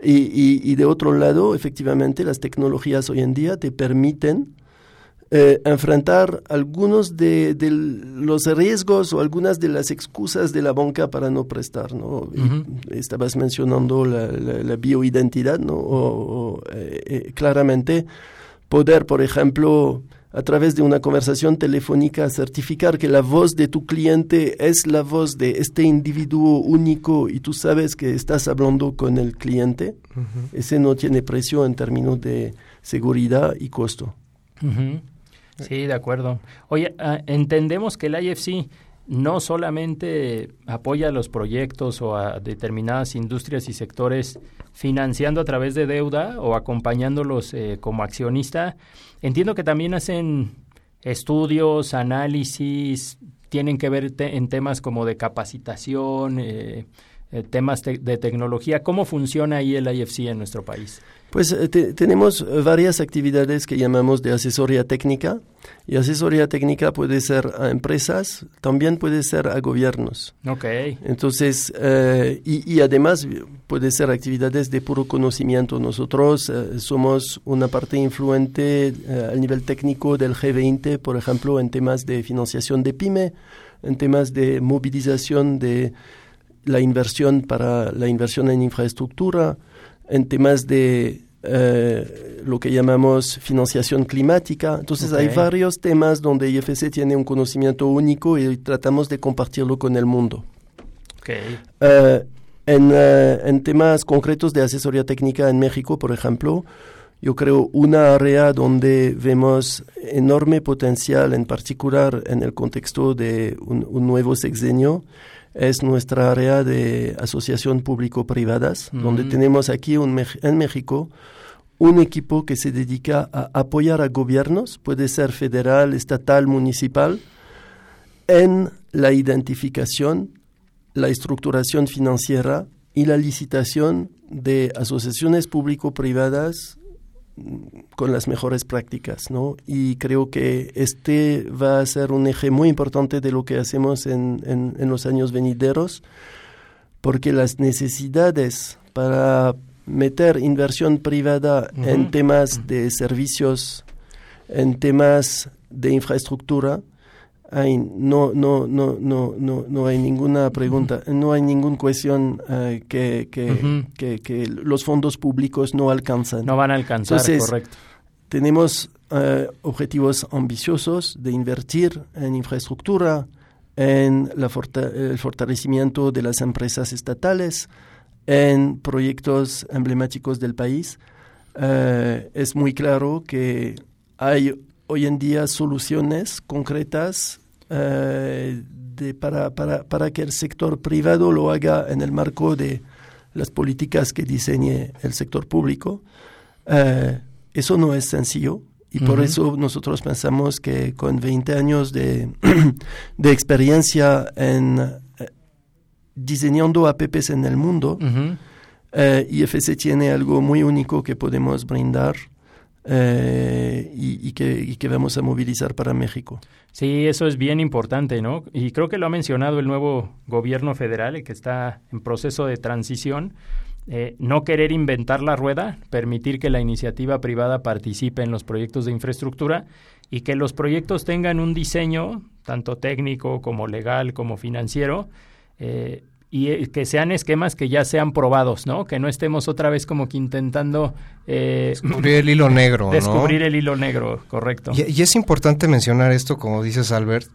[0.01, 4.55] Y, de otro lado, efectivamente, las tecnologías hoy en día te permiten
[5.31, 11.29] eh, enfrentar algunos de, los riesgos o algunas de las excusas de la banca para
[11.29, 12.29] no prestar, ¿no?
[12.91, 15.75] Estabas mencionando la, bioidentidad, ¿no?
[15.75, 18.05] O, eh, eh, claramente
[18.67, 20.03] poder, por ejemplo,
[20.33, 25.03] a través de una conversación telefónica certificar que la voz de tu cliente es la
[25.03, 29.95] voz de este individuo único y tú sabes que estás hablando con el cliente,
[30.51, 34.15] ese no tiene precio en términos de seguridad y costo.
[35.59, 36.39] Sí, de acuerdo.
[36.67, 38.69] Oye, ah, entendemos que el IFC
[39.07, 44.39] no solamente apoya los proyectos o a determinadas industrias y sectores
[44.71, 48.75] financiando a través de deuda o acompañándolos eh, como accionista,
[49.21, 50.55] entiendo que también hacen
[51.01, 56.87] estudios, análisis, tienen que ver en temas como de capacitación, eh,
[57.33, 58.83] eh, temas de tecnología.
[58.83, 61.01] ¿Cómo funciona ahí el IFC en nuestro país?
[61.33, 65.39] Pues eh, tenemos varias actividades que llamamos de asesoría técnica
[65.87, 70.35] y asesoría técnica puede ser a empresas, también puede ser a gobiernos.
[70.47, 70.63] Ok.
[71.03, 73.27] Entonces, eh, y, además
[73.65, 75.79] puede ser actividades de puro conocimiento.
[75.79, 78.93] Nosotros eh, somos una parte influente
[79.33, 83.33] a nivel técnico del G20, por ejemplo, en temas de financiación de pyme,
[83.81, 85.93] en temas de movilización de
[86.65, 89.57] la inversión para la inversión en infraestructura,
[90.09, 94.77] en temas de eh, lo que llamamos financiación climática.
[94.79, 99.97] Entonces hay varios temas donde IFC tiene un conocimiento único y tratamos de compartirlo con
[99.97, 100.45] el mundo.
[101.27, 102.25] Eh,
[102.65, 106.65] en, eh, en, temas concretos de asesoría técnica en México, por ejemplo,
[107.21, 113.85] yo creo una área donde vemos enorme potencial, en particular en el contexto de un,
[113.89, 115.03] un nuevo sexenio,
[115.53, 119.29] es nuestra área de asociación público-privadas, donde mm.
[119.29, 121.09] tenemos aquí en México
[121.77, 127.19] un equipo que se dedica a apoyar a gobiernos, puede ser federal, estatal, municipal,
[128.27, 130.39] en la identificación,
[130.93, 136.77] la estructuración financiera y la licitación de asociaciones público-privadas
[137.95, 139.55] con las mejores prácticas, ¿no?
[139.65, 144.05] Y creo que este va a ser un eje muy importante de lo que hacemos
[144.05, 146.03] en, en, los años venideros,
[147.01, 153.83] porque las necesidades para meter inversión privada en temas de servicios,
[154.47, 156.81] en temas de infraestructura,
[157.53, 163.29] no, no, no, no, no, no hay ninguna pregunta, no hay ninguna cuestión eh, que,
[163.31, 166.45] que, que, los fondos públicos no alcanzan.
[166.45, 167.77] No van a alcanzar, correcto.
[168.27, 173.27] Tenemos eh, objetivos ambiciosos de invertir en infraestructura,
[173.75, 177.69] en la el fortalecimiento de las empresas estatales,
[178.25, 180.97] en proyectos emblemáticos del país.
[181.55, 183.75] Eh, es muy claro que
[184.17, 187.39] hay hoy en día soluciones concretas
[187.75, 192.83] eh, de, para, para, para, que el sector privado lo haga en el marco de
[193.33, 196.03] las políticas que diseñe el sector público.
[196.67, 197.19] Eh,
[197.51, 202.29] eso no es sencillo y por eso nosotros pensamos que con 20 años de,
[203.17, 205.31] de experiencia en eh,
[206.13, 207.97] diseñando APPs en el mundo,
[208.93, 212.15] IFC tiene algo muy único que podemos brindar
[212.85, 216.39] eh, y, que, que, vamos a movilizar para México.
[216.71, 218.43] Sí, eso es bien importante, ¿no?
[218.51, 222.45] Y creo que lo ha mencionado el nuevo gobierno federal, el que está en proceso
[222.45, 223.33] de transición.
[223.87, 228.85] Eh, no querer inventar la rueda, permitir que la iniciativa privada participe en los proyectos
[228.85, 229.65] de infraestructura
[230.09, 235.09] y que los proyectos tengan un diseño, tanto técnico como legal como financiero,
[235.59, 238.85] eh, y eh, que sean esquemas que ya sean probados, ¿no?
[238.85, 240.95] Que no estemos otra vez como que intentando...
[241.27, 244.71] Eh, descubrir el hilo negro, Descubrir el hilo negro, correcto.
[244.73, 247.29] Y, es importante mencionar esto, como dices Albert,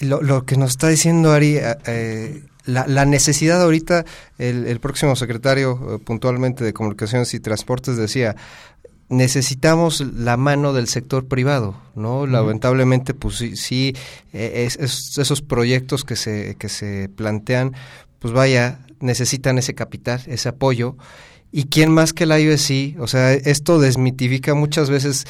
[0.00, 1.56] lo, que nos está diciendo Ari,
[1.86, 4.04] eh, la, necesidad ahorita,
[4.36, 8.36] el, el próximo secretario puntualmente de Comunicaciones y Transportes decía,
[9.08, 12.26] necesitamos la mano del sector privado, ¿no?
[12.26, 13.94] Lamentablemente, pues sí, sí
[14.32, 17.74] e, es, esos proyectos que se, que se plantean,
[18.18, 20.96] pues vaya, necesitan ese capital, ese apoyo
[21.52, 23.00] ¿Y quién más que la IOSC?
[23.00, 25.26] O sea, esto desmitifica muchas veces,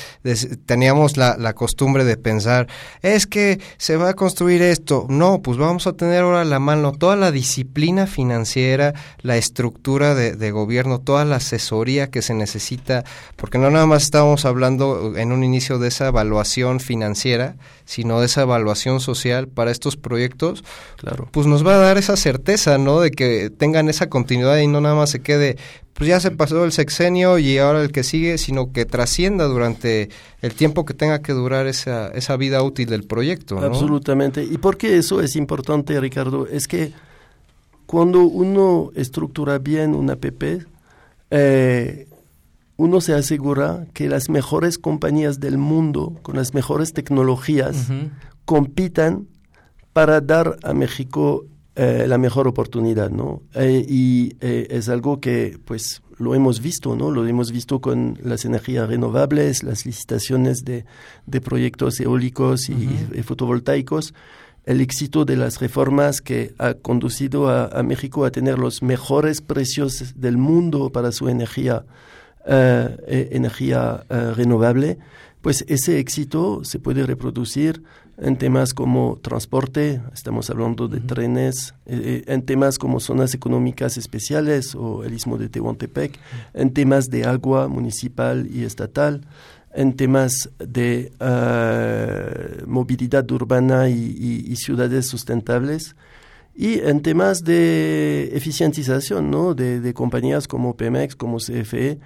[0.64, 2.66] teníamos la, la, costumbre de pensar,
[3.02, 5.06] es que se va a construir esto.
[5.08, 10.34] No, pues vamos a tener ahora la mano toda la disciplina financiera, la estructura de,
[10.34, 13.04] de gobierno, toda la asesoría que se necesita,
[13.36, 18.26] porque no nada más estábamos hablando en un inicio de esa evaluación financiera, sino de
[18.26, 20.64] esa evaluación social para estos proyectos,
[20.96, 21.28] claro.
[21.30, 23.00] pues nos va a dar esa certeza, ¿no?
[23.00, 25.56] De que tengan esa continuidad y no nada más se quede
[25.96, 30.10] pues ya se pasó el sexenio y ahora el que sigue, sino que trascienda durante
[30.42, 33.58] el tiempo que tenga que durar esa, esa vida útil del proyecto.
[33.58, 34.44] Absolutamente.
[34.44, 36.46] ¿Y por qué eso es importante, Ricardo?
[36.46, 36.92] Es que
[37.86, 40.42] cuando uno estructura bien una app,
[41.30, 42.08] eh,
[42.76, 47.88] uno se asegura que las mejores compañías del mundo, con las mejores tecnologías,
[48.44, 49.28] compitan
[49.94, 51.46] para dar a México
[51.78, 53.42] eh, la mejor oportunidad, ¿no?
[53.54, 57.10] Eh, y eh, es algo que, pues, lo hemos visto, ¿no?
[57.10, 60.86] Lo hemos visto con las energías renovables, las licitaciones de,
[61.26, 64.14] de proyectos eólicos y, fotovoltaicos,
[64.64, 70.14] el éxito de las reformas que ha conducido a, México a tener los mejores precios
[70.16, 71.84] del mundo para su energía,
[72.46, 74.02] energía
[74.34, 74.96] renovable,
[75.42, 77.82] pues ese éxito se puede reproducir
[78.18, 83.98] en temas como transporte, estamos hablando de trenes, eh, eh, en temas como zonas económicas
[83.98, 86.18] especiales o el istmo de Tehuantepec,
[86.54, 89.22] en temas de agua municipal y estatal,
[89.74, 92.30] en temas de ah,
[92.66, 95.94] movilidad urbana y, ciudades sustentables
[96.54, 99.52] y en temas de eficientización ¿no?
[99.52, 101.98] de, de compañías como Pemex, como CFE,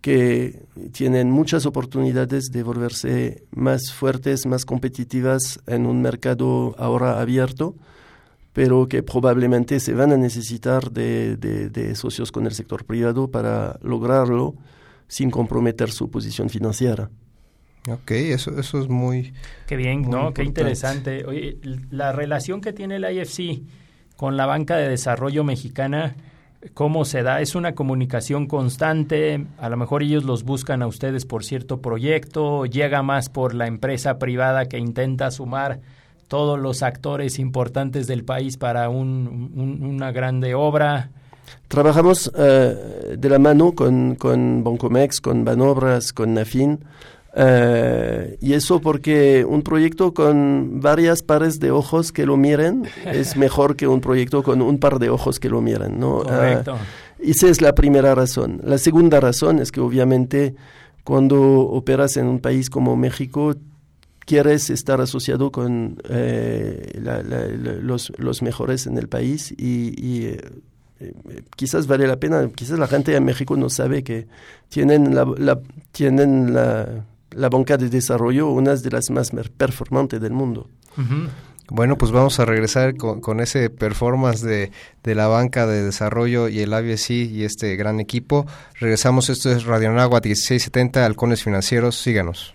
[0.00, 7.74] que tienen muchas oportunidades de volverse más fuertes, más competitivas en un mercado ahora abierto,
[8.52, 14.54] pero que probablemente se van a necesitar de, socios con el sector privado para lograrlo
[15.08, 17.10] sin comprometer su posición financiera.
[17.88, 19.32] Ok, eso, eso es muy...
[19.66, 20.32] Qué bien, ¿no?
[20.32, 21.24] Qué interesante.
[21.24, 21.58] Oye,
[21.90, 23.62] la relación que tiene el IFC
[24.16, 26.16] con la banca de desarrollo mexicana
[26.74, 27.40] cómo se da.
[27.40, 29.46] Es una comunicación constante.
[29.58, 32.66] A lo mejor ellos los buscan a ustedes por cierto proyecto.
[32.66, 35.80] Llega más por la empresa privada que intenta sumar
[36.28, 41.10] todos los actores importantes del país para una grande obra.
[41.68, 46.80] Trabajamos eh, de la mano con, con Bancomex, con Banobras, con Nafin.
[47.38, 53.36] Eh, y eso porque un proyecto con varias pares de ojos que lo miren es
[53.36, 56.22] mejor que un proyecto con un par de ojos que lo miren, ¿no?
[56.22, 56.76] Correcto.
[56.76, 58.62] Uh, esa es la primera razón.
[58.64, 60.54] La segunda razón es que obviamente
[61.04, 63.54] cuando operas en un país como México
[64.20, 66.98] quieres estar asociado con eh,
[67.82, 70.36] los, los, mejores en el país y, y
[71.00, 71.12] eh,
[71.54, 74.26] quizás vale la pena, quizás la gente en México no sabe que
[74.68, 75.60] tienen la
[75.92, 77.04] tienen la
[77.36, 80.68] la banca de desarrollo, una de las más performantes del mundo.
[81.68, 84.70] Bueno, pues vamos a regresar con, ese performance de,
[85.02, 88.46] de, la banca de desarrollo y el ABC y este gran equipo.
[88.78, 92.54] Regresamos, esto es Radio Nagua 1670, Halcones Financieros, síganos.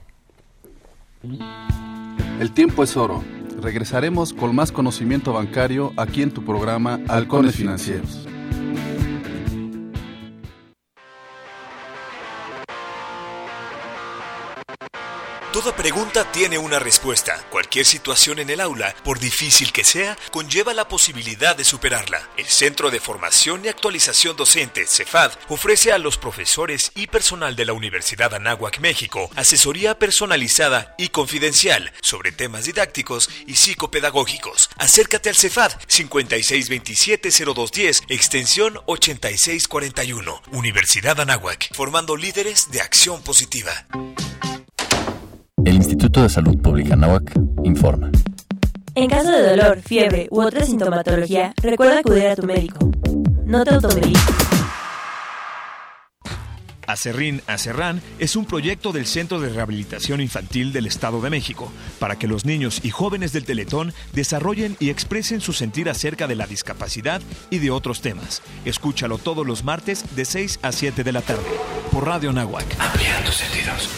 [2.40, 3.24] El tiempo es oro.
[3.62, 8.28] Regresaremos con más conocimiento bancario aquí en tu programa Halcones Financieros.
[15.54, 17.38] Toda pregunta tiene una respuesta.
[17.50, 22.26] Cualquier situación en el aula, por difícil que sea, conlleva la posibilidad de superarla.
[22.38, 27.66] El Centro de Formación y Actualización Docente, CEFAD, ofrece a los profesores y personal de
[27.66, 34.70] la Universidad Anáhuac, México, asesoría personalizada y confidencial sobre temas didácticos y psicopedagógicos.
[34.78, 40.44] Acércate al CEFAD 5627-0210, extensión 8641.
[40.54, 43.86] Universidad Anáhuac, formando líderes de acción positiva.
[45.64, 47.34] El Instituto de Salud Pública Nahuac
[47.64, 48.10] informa.
[48.96, 52.92] En caso de dolor, fiebre u otra sintomatología, recuerda acudir a tu médico.
[53.46, 54.22] No te automediques.
[56.88, 62.18] Acerrín Acerrán es un proyecto del Centro de Rehabilitación Infantil del Estado de México para
[62.18, 66.48] que los niños y jóvenes del Teletón desarrollen y expresen su sentir acerca de la
[66.48, 68.42] discapacidad y de otros temas.
[68.66, 71.44] Escúchalo todos los martes de 6 a 7 de la tarde
[71.92, 72.66] por Radio Nahuac.
[72.80, 73.90] Amplía tus sentidos.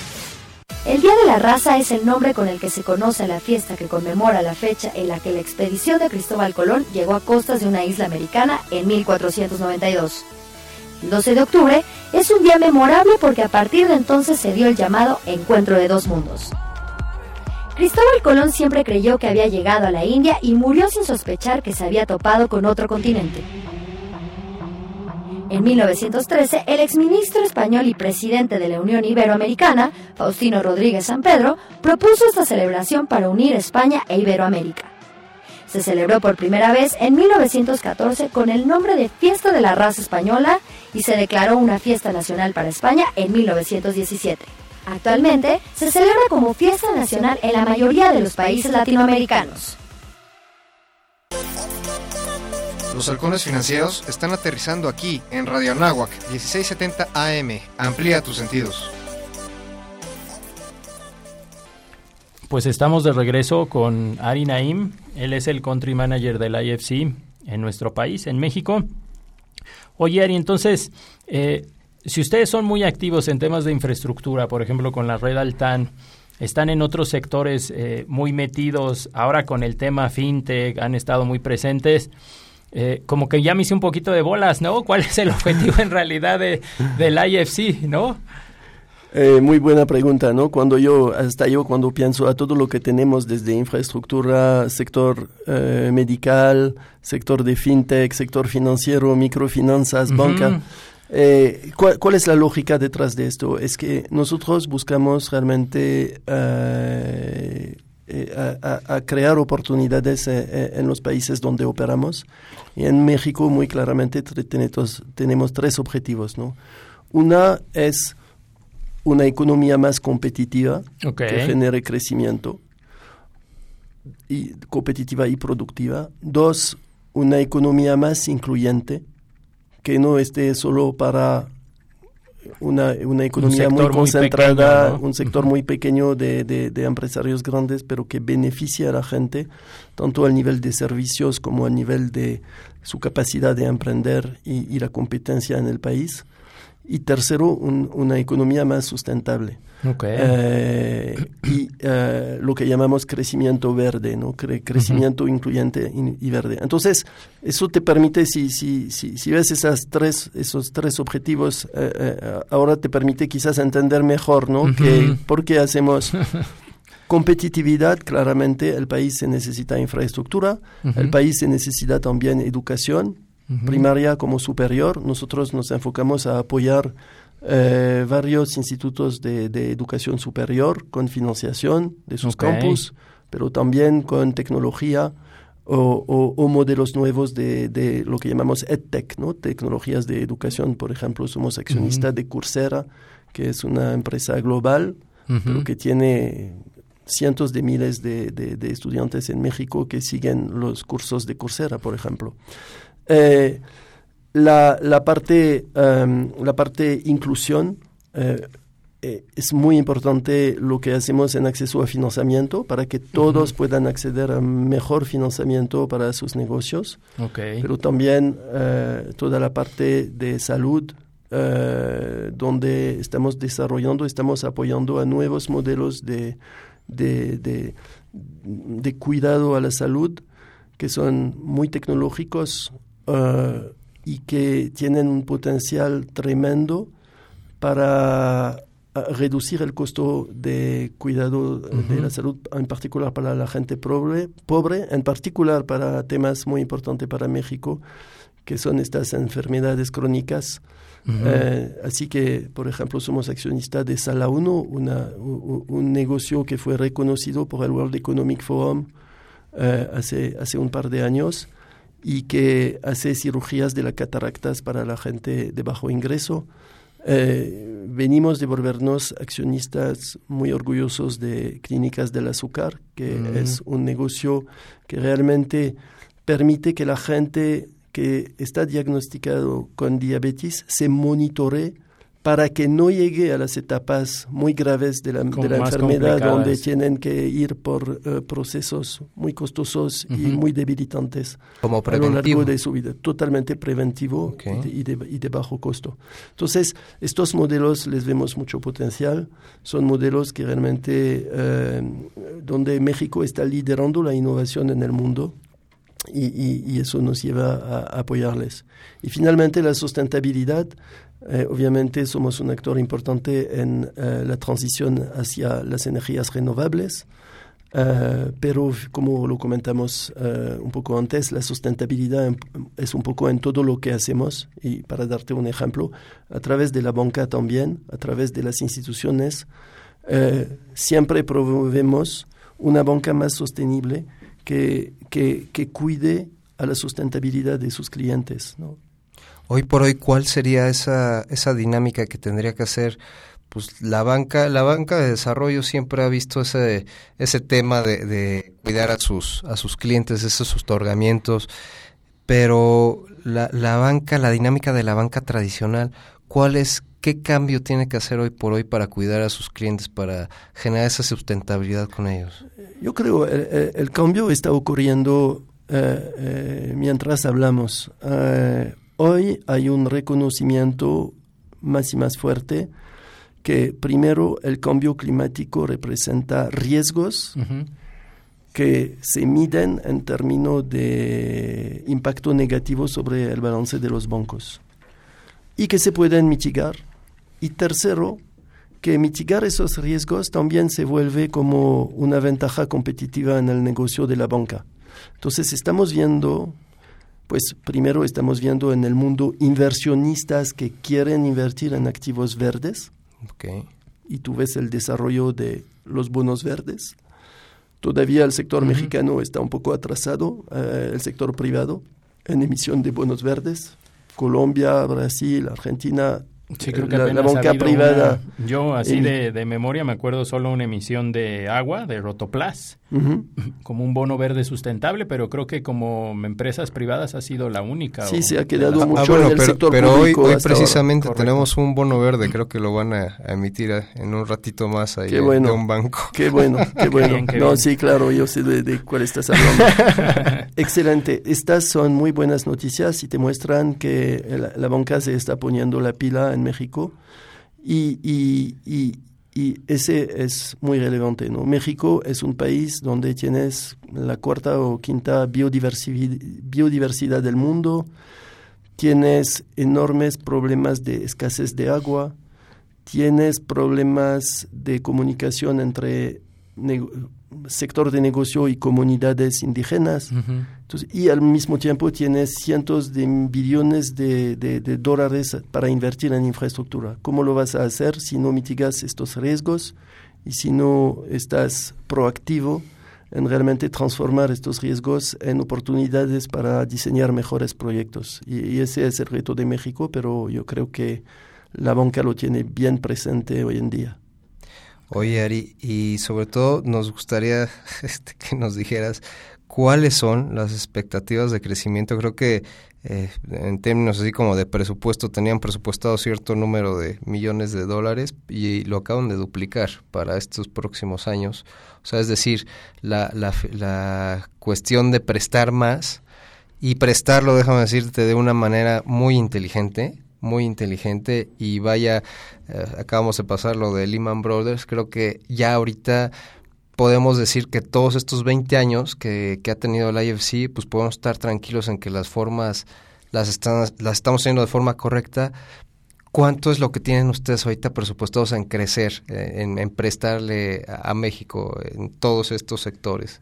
[0.86, 3.78] El Día de la Raza es el nombre con el que se conoce la fiesta
[3.78, 7.61] que conmemora la fecha en la que la expedición de Cristóbal Colón llegó a costas
[7.61, 10.26] de una isla americana en 1492.
[11.03, 14.68] El 12 de octubre es un día memorable porque a partir de entonces se dio
[14.68, 16.51] el llamado Encuentro de Dos Mundos.
[17.76, 21.74] Cristóbal Colón siempre creyó que había llegado a la India y murió sin sospechar que
[21.74, 23.43] se había topado con otro continente.
[25.49, 31.57] En 1913, el exministro español y presidente de la Unión Iberoamericana, Faustino Rodríguez San Pedro,
[31.81, 34.91] propuso esta celebración para unir España e Iberoamérica.
[35.67, 40.01] Se celebró por primera vez en 1914 con el nombre de Fiesta de la Raza
[40.01, 40.59] Española
[40.93, 44.45] y se declaró una fiesta nacional para España en 1917.
[44.85, 49.77] Actualmente se celebra como fiesta nacional en la mayoría de los países latinoamericanos.
[52.93, 57.59] Los halcones financieros están aterrizando aquí en Radio Anáhuac 1670 AM.
[57.79, 58.87] Amplía tus sentidos.
[62.49, 64.91] Pues estamos de regreso con Ari Naim.
[65.15, 67.11] Él es el country manager del IFC
[67.47, 68.83] en nuestro país, en México.
[69.97, 70.91] Oye, Ari, entonces,
[71.25, 71.65] eh,
[72.05, 75.89] si ustedes son muy activos en temas de infraestructura, por ejemplo, con la red Altan,
[76.39, 81.39] están en otros sectores eh, muy metidos, ahora con el tema fintech, han estado muy
[81.39, 82.11] presentes.
[82.76, 84.84] Eh, como que ya me hice un poquito de bolas, ¿no?
[84.84, 86.61] ¿Cuál es el objetivo en realidad de,
[86.97, 88.17] del IFC, ¿no?
[89.15, 90.49] Eh, muy buena pregunta, ¿no?
[90.49, 95.91] Cuando yo, hasta yo cuando pienso a todo lo que tenemos desde infraestructura, sector eh,
[95.93, 100.61] medical, sector de fintech, sector financiero, microfinanzas, banca,
[101.09, 103.59] eh, ¿cuál, es la lógica detrás de esto?
[103.59, 106.19] Es que nosotros buscamos realmente
[108.36, 112.26] a, crear oportunidades en los países donde operamos.
[112.76, 116.56] Y en México, muy claramente, tenemos, tenemos tres objetivos, ¿no?
[117.12, 118.16] Una es
[119.04, 120.82] una economía más competitiva
[121.16, 122.60] que genere crecimiento
[124.28, 126.10] y competitiva y productiva.
[126.22, 126.78] Dos,
[127.14, 129.04] una economía más incluyente
[129.84, 131.49] que no esté solo para
[132.59, 138.19] una, una economía muy concentrada, un sector muy pequeño de, de, empresarios grandes, pero que
[138.19, 139.47] beneficia a la gente,
[139.95, 142.41] tanto al nivel de servicios como a nivel de
[142.81, 146.25] su capacidad de emprender y la competencia en el país
[146.86, 149.59] y tercero, una economía más sustentable.
[150.03, 154.34] Eh, y eh, lo que llamamos crecimiento verde, ¿no?
[154.34, 156.57] crecimiento incluyente y, verde.
[156.61, 157.05] Entonces,
[157.41, 162.77] eso te permite, si, si, si, si ves esas tres, esos tres objetivos, eh, ahora
[162.77, 164.73] te permite quizás entender mejor ¿no?
[164.73, 166.13] que, por qué hacemos
[167.07, 170.59] competitividad, claramente el país se necesita infraestructura,
[170.95, 173.17] el país se necesita también educación,
[173.65, 175.05] primaria como superior.
[175.05, 176.93] Nosotros nos enfocamos a apoyar
[177.41, 182.93] eh, varios institutos de, educación superior con financiación de sus campus,
[183.29, 185.13] pero también con tecnología
[185.65, 189.33] o, modelos nuevos de, lo que llamamos EdTech, ¿no?
[189.33, 190.75] tecnologías de educación.
[190.75, 192.85] Por ejemplo, somos accionistas de Coursera,
[193.31, 194.95] que es una empresa global,
[195.27, 196.53] pero que tiene
[197.05, 201.93] cientos de miles de, de, estudiantes en México que siguen los cursos de Coursera, por
[201.93, 202.35] ejemplo.
[203.08, 203.62] Eh,
[204.34, 207.78] la, la, parte, em, la parte inclusión
[208.14, 208.47] eh,
[209.01, 213.86] eh, es muy importante lo que hacemos en acceso a financiamiento para que todos puedan
[213.86, 216.99] acceder a mejor financiamiento para sus negocios,
[217.36, 218.39] pero también
[219.18, 220.89] toda la parte de salud,
[221.30, 226.38] donde estamos desarrollando, estamos apoyando a nuevos modelos de,
[226.88, 227.76] de, de,
[228.14, 230.18] de cuidado a la salud
[230.78, 232.74] que son muy tecnológicos,
[233.08, 233.72] eh,
[234.06, 236.89] y que tienen un potencial tremendo
[237.60, 238.58] para
[238.95, 244.28] eh, reducir el costo de cuidado de la salud, en particular para la gente pobre,
[244.45, 247.82] pobre, en particular para temas muy importantes para México,
[248.43, 250.62] que son estas enfermedades crónicas.
[251.06, 256.78] Eh, así que, por ejemplo, somos accionistas de Sala 1, una, un, negocio que fue
[256.78, 258.88] reconocido por el World Economic Forum
[259.93, 261.49] hace, hace un par de años
[262.04, 266.45] y que hace cirugías de las cataractas para la gente de bajo ingreso.
[267.06, 273.38] Eh, venimos de volvernos accionistas muy orgullosos de Clínicas del Azúcar, que mm.
[273.38, 274.45] es un negocio
[274.88, 275.76] que realmente
[276.26, 281.76] permite que la gente que está diagnosticado con diabetes se monitore
[282.24, 286.55] para que no llegue a las etapas muy graves de la, de la enfermedad, donde
[286.55, 292.45] tienen que ir por eh, procesos muy costosos y muy debilitantes Como a lo largo
[292.45, 292.93] de su vida.
[292.93, 295.97] Totalmente preventivo y, de, y, de, bajo costo.
[296.30, 299.28] Entonces, estos modelos les vemos mucho potencial.
[299.61, 301.82] Son modelos que realmente, eh,
[302.41, 305.34] donde México está liderando la innovación en el mundo.
[306.13, 306.26] Y,
[306.69, 308.65] y, eso nos lleva a apoyarles.
[309.01, 310.67] Y finalmente la sustentabilidad
[311.30, 317.05] eh, obviamente somos un actor importante en eh, la transición hacia las energías renovables,
[317.74, 320.13] eh, pero como lo comentamos
[320.59, 322.36] un poco antes, la sustentabilidad
[322.78, 325.91] es un poco en todo lo que hacemos y para darte un ejemplo,
[326.30, 329.47] a través de la banca también, a través de las instituciones,
[330.76, 332.28] siempre promovemos
[332.59, 334.05] una banca más sostenible
[334.43, 338.55] que, que, que cuide a la sustentabilidad de sus clientes.
[339.56, 342.97] Hoy por hoy, ¿cuál sería esa, esa dinámica que tendría que hacer?
[343.49, 346.88] Pues la banca, la banca de desarrollo siempre ha visto ese,
[347.20, 351.49] ese tema de, cuidar a sus, a sus clientes, esos otorgamientos,
[352.26, 355.91] pero la, la banca, la dinámica de la banca tradicional,
[356.28, 359.88] ¿cuál es, qué cambio tiene que hacer hoy por hoy para cuidar a sus clientes,
[359.88, 362.43] para generar esa sustentabilidad con ellos?
[362.82, 367.91] Yo creo el, el cambio está ocurriendo eh, eh, mientras hablamos.
[368.01, 371.13] Eh, hoy hay un reconocimiento
[371.61, 372.69] más y más fuerte
[373.41, 377.35] que primero el cambio climático representa riesgos
[378.53, 384.61] que se miden en términos de impacto negativo sobre el balance de los bancos
[385.57, 386.75] y que se pueden mitigar.
[387.41, 388.17] Y tercero,
[388.79, 394.15] que mitigar esos riesgos también se vuelve como una ventaja competitiva en el negocio de
[394.15, 394.65] la banca.
[395.15, 396.53] Entonces estamos viendo,
[397.34, 402.91] pues primero estamos viendo en el mundo inversionistas que quieren invertir en activos verdes.
[404.07, 406.95] Y tú ves el desarrollo de los bonos verdes.
[407.79, 411.81] Todavía el sector mexicano está un poco atrasado, eh, el sector privado,
[412.25, 413.77] en emisión de bonos verdes.
[414.15, 416.23] Colombia, Brasil, Argentina
[416.59, 418.19] Sí, creo que la, banca privada.
[418.45, 422.79] yo, así de, de, memoria, me acuerdo solo una emisión de agua, de Rotoplas,
[423.63, 428.05] como un bono verde sustentable, pero creo que como empresas privadas ha sido la única.
[428.05, 431.73] Sí, se ha quedado mucho en el pero, sector pero hoy, hoy precisamente tenemos un
[431.73, 435.65] bono verde, creo que lo van a, emitir en un ratito más ahí de un
[435.65, 436.09] banco.
[436.13, 437.25] Qué bueno, qué bueno.
[437.39, 439.63] no, sí, claro, yo sé de, de cuál estás hablando.
[440.55, 441.23] Excelente.
[441.25, 445.79] Estas son muy buenas noticias y te muestran que la, la banca se está poniendo
[445.79, 446.91] la pila en México
[447.63, 448.55] y, y,
[449.35, 451.29] y, ese es muy relevante.
[451.29, 451.43] ¿no?
[451.43, 457.85] México es un país donde tienes la cuarta o quinta biodiversidad del mundo,
[458.75, 462.13] tienes enormes problemas de escasez de agua,
[462.83, 466.21] tienes problemas de comunicación entre
[467.47, 470.11] sector de negocio y comunidades indígenas.
[470.91, 474.36] Y al mismo tiempo tienes cientos de billones de,
[474.80, 476.97] dólares para invertir en infraestructura.
[477.01, 479.76] ¿Cómo lo vas a hacer si no mitigas estos riesgos
[480.26, 482.61] y si no estás proactivo
[483.11, 488.21] en realmente transformar estos riesgos en oportunidades para diseñar mejores proyectos?
[488.26, 491.03] y ese es el reto de México, pero yo creo que
[491.53, 493.97] la banca lo tiene bien presente hoy en día.
[494.95, 497.49] Oye, Ari, y sobre todo nos gustaría
[497.82, 499.01] este, que nos dijeras
[499.54, 501.95] cuáles son las expectativas de crecimiento.
[501.99, 502.41] Creo que
[502.84, 508.16] eh, en términos así como de presupuesto, tenían presupuestado cierto número de millones de dólares
[508.28, 511.45] y lo acaban de duplicar para estos próximos años.
[511.84, 512.47] O sea, es decir,
[512.82, 516.01] la, la, cuestión de prestar más
[516.60, 522.01] y prestarlo, déjame decirte, de una manera muy inteligente, muy inteligente y vaya,
[522.47, 526.10] eh, acabamos de pasar lo de Lehman Brothers, creo que ya ahorita
[526.76, 531.17] podemos decir que todos estos 20 años que, ha tenido la IFC, pues podemos estar
[531.17, 532.65] tranquilos en que las formas
[533.11, 535.34] las, están, las estamos haciendo de forma correcta.
[536.11, 541.59] ¿Cuánto es lo que tienen ustedes ahorita presupuestados en crecer, eh, en prestarle a México
[541.63, 543.21] en todos estos sectores?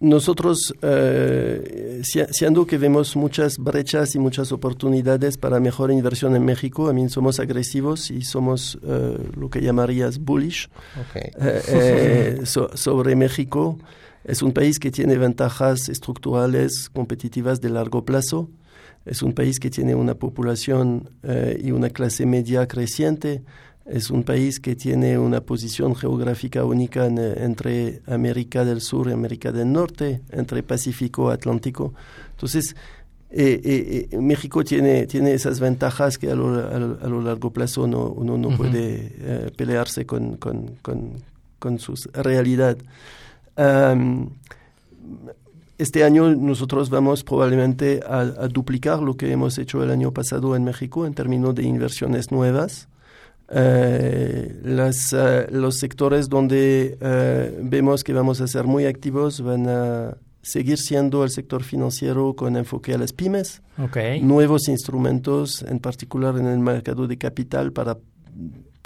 [0.00, 6.86] Nosotros, eh, siendo que vemos muchas brechas y muchas oportunidades para mejor inversión en México,
[6.86, 10.68] también somos agresivos y somos eh, lo que llamarías bullish
[11.14, 13.78] eh, sobre México.
[14.22, 18.50] Es un país que tiene ventajas estructurales competitivas de largo plazo.
[19.04, 21.10] Es un país que tiene una población
[21.62, 23.42] y una clase media creciente
[23.88, 29.50] es un país que tiene una posición geográfica única entre América del Sur y América
[29.50, 31.94] del Norte, entre Pacífico y Atlántico.
[32.32, 32.76] Entonces,
[33.30, 37.86] eh, eh, eh, México tiene, tiene esas ventajas que a lo, a lo, largo plazo
[37.86, 40.76] no, uno no puede pelearse con, con,
[41.58, 42.76] con, su realidad.
[45.78, 50.56] este año nosotros vamos probablemente a, a, duplicar lo que hemos hecho el año pasado
[50.56, 52.88] en México en términos de inversiones nuevas.
[53.50, 59.66] Eh, las, eh, los sectores donde eh, vemos que vamos a ser muy activos van
[59.68, 63.62] a seguir siendo el sector financiero con enfoque a las pymes,
[64.22, 67.98] nuevos instrumentos, en particular en el mercado de capital para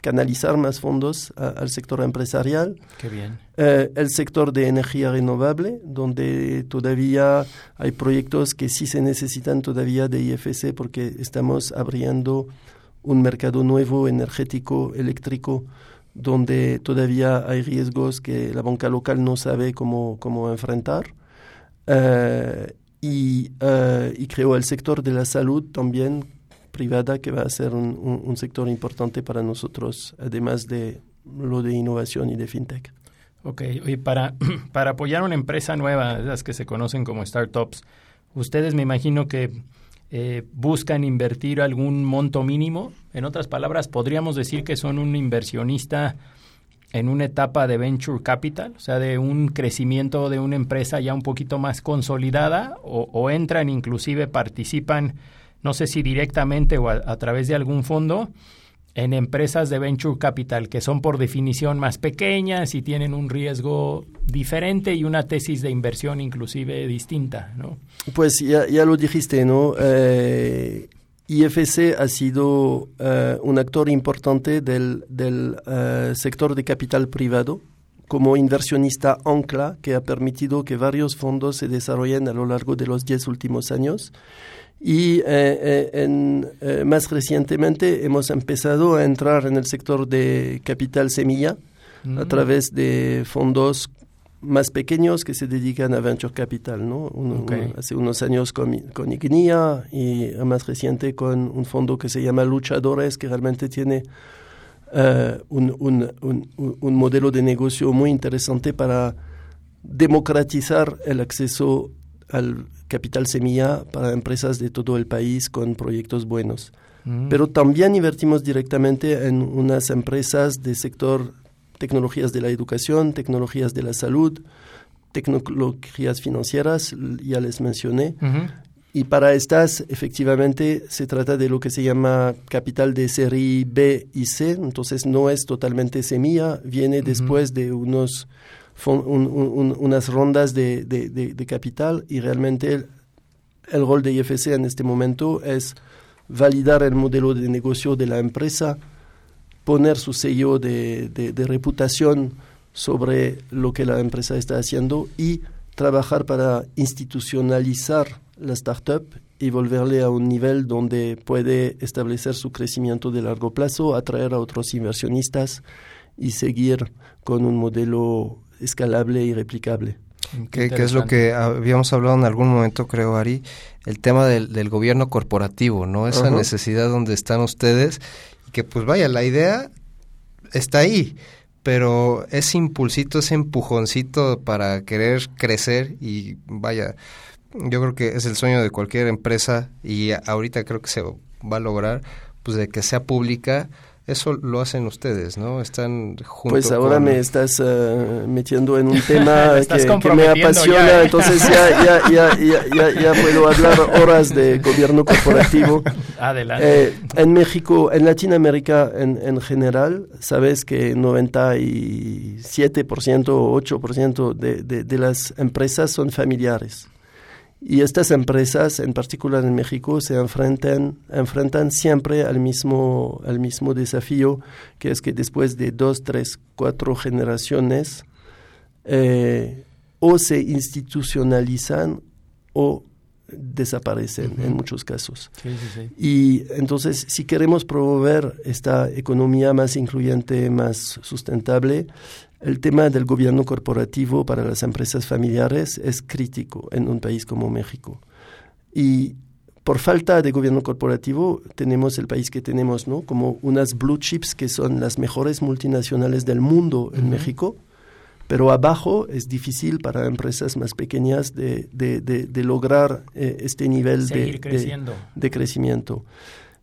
[0.01, 2.81] canalizar más fondos al sector empresarial.
[2.99, 3.39] Qué bien.
[3.57, 7.47] el sector de energía renovable, donde todavía
[7.77, 12.49] hay proyectos que sí se necesitan todavía de IFC porque estamos abriendo
[13.03, 15.65] un mercado nuevo energético eléctrico
[16.15, 21.15] donde todavía hay riesgos que la banca local no sabe cómo, cómo enfrentar.
[21.87, 26.25] Eh, y, uh, y, creo el sector de la salud también
[26.71, 31.01] privada que va a ser un, un, sector importante para nosotros, además de
[31.37, 32.93] lo de innovación y de fintech.
[33.43, 34.35] Ok, y para,
[34.73, 37.83] para apoyar una empresa nueva, las que se conocen como startups,
[38.35, 39.53] Ustedes me imagino que
[40.15, 42.93] eh, buscan invertir algún monto mínimo.
[43.15, 46.17] En otras palabras, podríamos decir que son un inversionista
[46.93, 51.15] en una etapa de venture capital, o sea, de un crecimiento de una empresa ya
[51.15, 55.15] un poquito más consolidada, o, entran, inclusive participan,
[55.63, 58.29] no sé si directamente o a través de algún fondo,
[58.95, 64.05] en empresas de venture capital que son por definición más pequeñas y tienen un riesgo
[64.25, 67.79] diferente y una tesis de inversión inclusive distinta, ¿no?
[68.13, 69.75] Pues ya, ya lo dijiste, ¿no?
[69.79, 70.89] Eh,
[71.27, 77.61] IFC ha sido eh, un actor importante del, del eh, sector de capital privado
[78.09, 82.87] como inversionista ancla que ha permitido que varios fondos se desarrollen a lo largo de
[82.87, 84.13] los diez últimos años
[84.85, 90.61] y eh, eh, en, eh, más recientemente hemos empezado a entrar en el sector de
[90.65, 91.57] capital semilla
[92.05, 92.29] a mm.
[92.29, 93.91] través de fondos
[94.41, 97.13] más pequeños que se dedican a venture capital, ¿no?
[97.79, 102.43] hace unos años con, con Ignia y más reciente con un fondo que se llama
[102.45, 104.03] Luchadores, que realmente tiene
[105.49, 109.15] un, un, un, modelo de negocio muy interesante para
[109.85, 111.93] democratizar el acceso
[112.29, 116.75] al capital semilla para empresas de todo el país con proyectos buenos.
[117.07, 117.31] Mm.
[117.31, 121.33] Pero también invertimos directamente en unas empresas del sector
[121.79, 124.43] tecnologías de la educación, tecnologías de la salud,
[125.13, 128.15] tecnologías financieras, ya les mencioné.
[128.93, 134.07] Y para estas, efectivamente, se trata de lo que se llama capital de serie B
[134.13, 138.29] y C, entonces no es totalmente semilla, viene después de unos
[138.87, 142.87] unas rondas de, de, capital y realmente el,
[143.71, 145.75] el, rol de IFC en este momento es
[146.29, 148.79] validar el modelo de negocio de la empresa,
[149.65, 152.33] poner su sello de, reputación
[152.73, 155.43] sobre lo que la empresa está haciendo y
[155.75, 159.05] trabajar para institucionalizar la startup
[159.39, 164.39] y volverle a un nivel donde puede establecer su crecimiento de largo plazo, atraer a
[164.39, 165.63] otros inversionistas
[166.17, 166.93] y seguir
[167.25, 169.99] con un modelo escalable y replicable.
[170.51, 173.43] Que, es lo que habíamos hablado en algún momento, creo, Ari,
[173.85, 176.09] el tema del, gobierno corporativo, ¿no?
[176.09, 178.01] Esa necesidad donde están ustedes,
[178.49, 179.71] y que pues vaya, la idea
[180.53, 181.17] está ahí,
[181.63, 186.97] pero ese impulsito, ese empujoncito para querer crecer y vaya,
[187.55, 191.57] yo creo que es el sueño de cualquier empresa y ahorita creo que se va
[191.57, 192.01] a lograr,
[192.43, 193.69] pues de que sea pública,
[194.07, 195.61] eso lo hacen ustedes, ¿no?
[195.61, 196.51] Están juntos.
[196.51, 199.53] Pues ahora me estás eh, metiendo en un tema
[200.01, 202.67] que, me apasiona, entonces ya, ya, ya,
[203.01, 205.85] ya, puedo hablar horas de gobierno corporativo.
[206.19, 206.85] Adelante.
[206.85, 214.83] Eh, en México, en Latinoamérica en, en general, sabes que 97% o 8% de, de,
[214.85, 216.89] de las empresas son familiares.
[217.65, 223.73] Y estas empresas, en particular en México, se enfrentan, enfrentan siempre al mismo, al mismo
[223.73, 224.41] desafío,
[224.81, 228.05] que es que después de dos, tres, cuatro generaciones,
[228.85, 229.65] eh,
[230.01, 232.03] o se institucionalizan
[232.53, 232.83] o
[233.29, 235.31] desaparecen en muchos casos.
[235.97, 241.87] Y entonces, si queremos promover esta economía más incluyente, más sustentable,
[242.43, 247.49] el tema del gobierno corporativo para las empresas familiares es crítico en un país como
[247.49, 248.01] México.
[248.75, 249.15] Y
[249.63, 253.03] por falta de gobierno corporativo tenemos el país que tenemos, ¿no?
[253.03, 257.57] Como unas blue chips que son las mejores multinacionales del mundo en México,
[258.27, 264.41] pero abajo es difícil para empresas más pequeñas de, de, lograr eh, este nivel de,
[265.15, 266.05] de, crecimiento.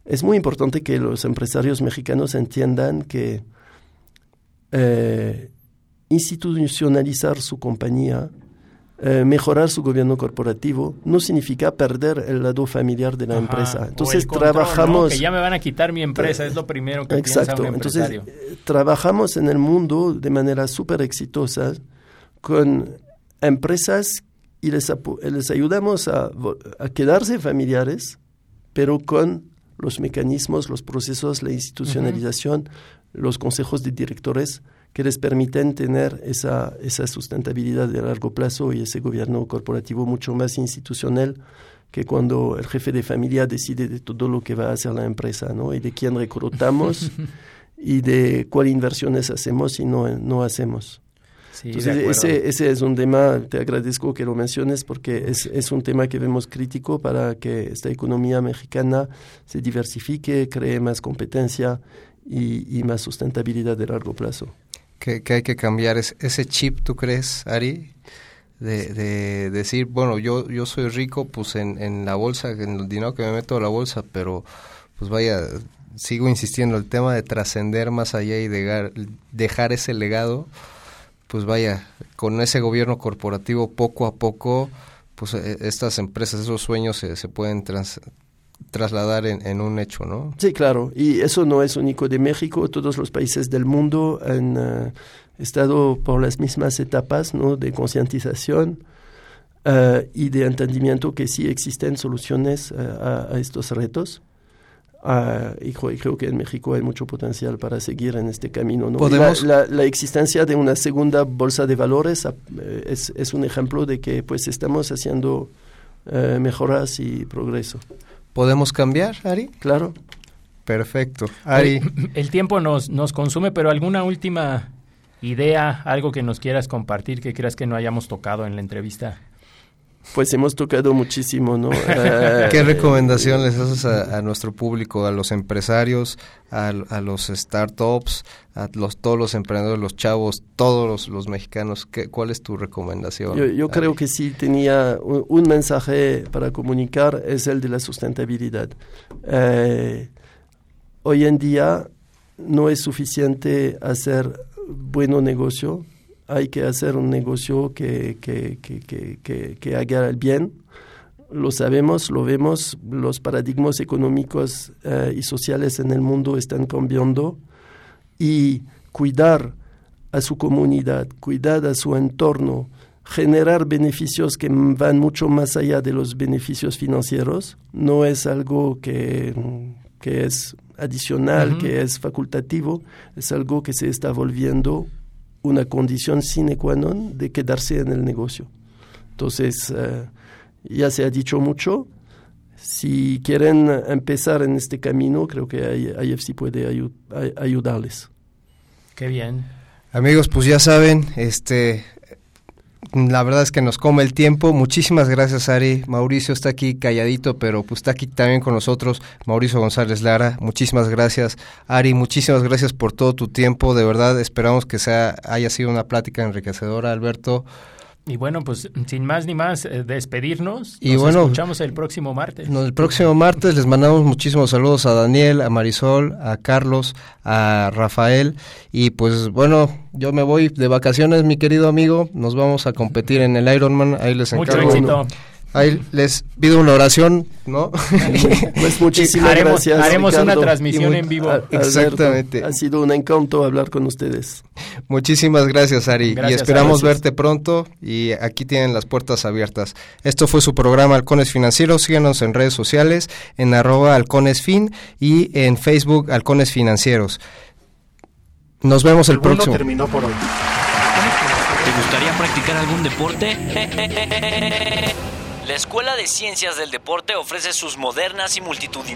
[0.04, 3.44] Es muy importante que los empresarios mexicanos entiendan que
[4.72, 5.52] eh,
[6.10, 8.30] institucionalizar su compañía,
[9.02, 13.86] eh, mejorar su gobierno corporativo, no significa perder el lado familiar de la empresa.
[13.88, 15.14] Entonces trabajamos...
[15.14, 17.56] Que ya me van a quitar mi empresa, es lo primero que Exacto.
[17.56, 21.74] piensa un Entonces eh, trabajamos en el mundo de manera súper exitosa
[22.42, 22.98] con
[23.40, 24.24] empresas
[24.62, 24.92] y les,
[25.24, 26.32] les ayudamos a,
[26.80, 28.20] a quedarse familiares,
[28.74, 29.46] pero con
[29.78, 32.68] los mecanismos, los procesos, la institucionalización,
[33.14, 34.62] los consejos de directores
[34.94, 40.34] que les permiten tener esa, esa sustentabilidad de largo plazo y ese gobierno corporativo mucho
[40.34, 41.36] más institucional
[41.92, 45.06] que cuando el jefe de familia decide de todo lo que va a hacer la
[45.06, 45.74] empresa, ¿no?
[45.74, 47.12] Y de quién reclutamos
[47.78, 51.02] y de cuáles inversiones hacemos y no, no hacemos.
[51.64, 55.82] Entonces, ese, ese es un tema, te agradezco que lo menciones porque es, es un
[55.82, 59.10] tema que vemos crítico para que esta economía mexicana
[59.46, 61.82] se diversifique, cree más competencia
[62.26, 64.54] y, y más sustentabilidad de largo plazo
[65.00, 67.94] que, hay que cambiar ese chip, ¿tú crees, Ari?
[68.60, 73.14] de, decir, bueno, yo, yo soy rico pues en, en la bolsa, en el dinero
[73.14, 74.44] que me meto a la bolsa, pero
[74.98, 75.42] pues vaya,
[75.96, 78.92] sigo insistiendo, el tema de trascender más allá y dejar,
[79.32, 80.48] dejar ese legado,
[81.28, 84.70] pues vaya, con ese gobierno corporativo poco a poco,
[85.16, 87.64] pues e, estas empresas, esos sueños se, se pueden
[88.72, 90.34] trasladar en, un hecho, ¿no?
[90.38, 94.58] Sí, claro, y eso no es único de México, todos los países del mundo han
[94.58, 94.94] eh,
[95.40, 97.58] estado por las mismas etapas ¿no?
[97.58, 98.84] de concientización
[99.66, 104.22] eh, y de entendimiento que sí existen soluciones eh, a, estos retos.
[105.02, 108.90] Uh, y, creo que en México hay mucho potencial para seguir en este camino.
[108.90, 109.08] ¿no?
[109.08, 112.28] La, la, existencia de una segunda bolsa de valores
[112.86, 115.50] es, es, un ejemplo de que pues estamos haciendo
[116.12, 117.80] mejoras y progreso.
[118.34, 119.48] ¿Podemos cambiar, Ari?
[119.60, 119.94] Claro.
[120.66, 121.26] Perfecto.
[121.46, 121.82] Ari.
[122.14, 124.70] El, tiempo nos, nos consume, pero alguna última
[125.22, 129.18] idea, algo que nos quieras compartir que creas que no hayamos tocado en la entrevista.
[130.16, 131.70] Pues hemos tocado muchísimo, ¿no?
[132.52, 136.18] ¿Qué recomendación les haces a, nuestro público, a los empresarios,
[136.50, 138.24] a, los startups,
[138.56, 141.86] a los, todos los emprendedores, los chavos, todos los, mexicanos?
[141.86, 143.56] ¿qué, ¿Cuál es tu recomendación?
[143.56, 148.70] Yo, creo que sí tenía un, mensaje para comunicar, es el de la sustentabilidad.
[149.28, 150.10] Eh,
[151.04, 151.88] hoy en día
[152.38, 155.86] no es suficiente hacer bueno negocio,
[156.30, 160.54] hay que hacer un negocio que, que, que, que, haga el bien.
[161.32, 167.38] Lo sabemos, lo vemos, los paradigmas económicos eh, y sociales en el mundo están cambiando
[168.20, 168.62] y
[168.92, 169.54] cuidar
[170.12, 172.70] a su comunidad, cuidar a su entorno,
[173.04, 179.34] generar beneficios que van mucho más allá de los beneficios financieros, no es algo que,
[180.00, 182.84] que es adicional, que es facultativo,
[183.16, 184.88] es algo que se está volviendo
[185.50, 188.48] una condición sine qua non de quedarse en el negocio.
[189.12, 190.06] Entonces, eh,
[190.64, 191.88] ya se ha dicho mucho.
[192.56, 196.68] Si quieren empezar en este camino, creo que IFC puede
[197.38, 198.10] ayudarles.
[198.96, 199.46] Qué bien.
[199.92, 201.86] Amigos, pues ya saben, este,
[202.94, 204.54] la verdad es que nos come el tiempo.
[204.54, 205.84] Muchísimas gracias, Ari.
[205.88, 209.02] Mauricio está aquí calladito, pero pues está aquí también con nosotros.
[209.26, 211.38] Mauricio González Lara, muchísimas gracias.
[211.68, 213.76] Ari, muchísimas gracias por todo tu tiempo.
[213.76, 217.46] De verdad, esperamos que sea haya sido una plática enriquecedora, Alberto.
[218.10, 220.78] Y bueno, pues sin más ni más, eh, despedirnos.
[220.80, 222.50] Y nos bueno, escuchamos el próximo martes.
[222.50, 228.36] el próximo martes les mandamos muchísimos saludos a Daniel, a Marisol, a Carlos, a Rafael.
[228.72, 232.10] Y pues bueno, yo me voy de vacaciones, mi querido amigo.
[232.14, 233.98] Nos vamos a competir en el Ironman.
[234.00, 234.64] Ahí les encargo.
[234.64, 235.08] Mucho éxito.
[235.52, 237.72] Ahí les pido una oración, ¿no?
[238.56, 239.80] pues muchísimas haremos, gracias.
[239.80, 241.32] Haremos una transmisión en vivo.
[241.50, 242.44] Exactamente.
[242.44, 244.44] Ha sido un encanto hablar con ustedes.
[244.88, 246.16] Muchísimas gracias, Ari.
[246.30, 247.68] y esperamos verte pronto.
[247.82, 249.76] Y aquí tienen las puertas abiertas.
[250.04, 251.82] Esto fue su programa Halcones Financieros.
[251.82, 257.20] Síganos en redes sociales, en arroba halconesfin y en Facebook Halcones Financieros.
[258.62, 259.54] Nos vemos el, el próximo.
[259.54, 260.14] terminó por hoy.
[261.66, 263.36] ¿Te gustaría practicar algún deporte?
[265.50, 268.90] La Escuela de Ciencias del Deporte ofrece sus modernas y multitudinarias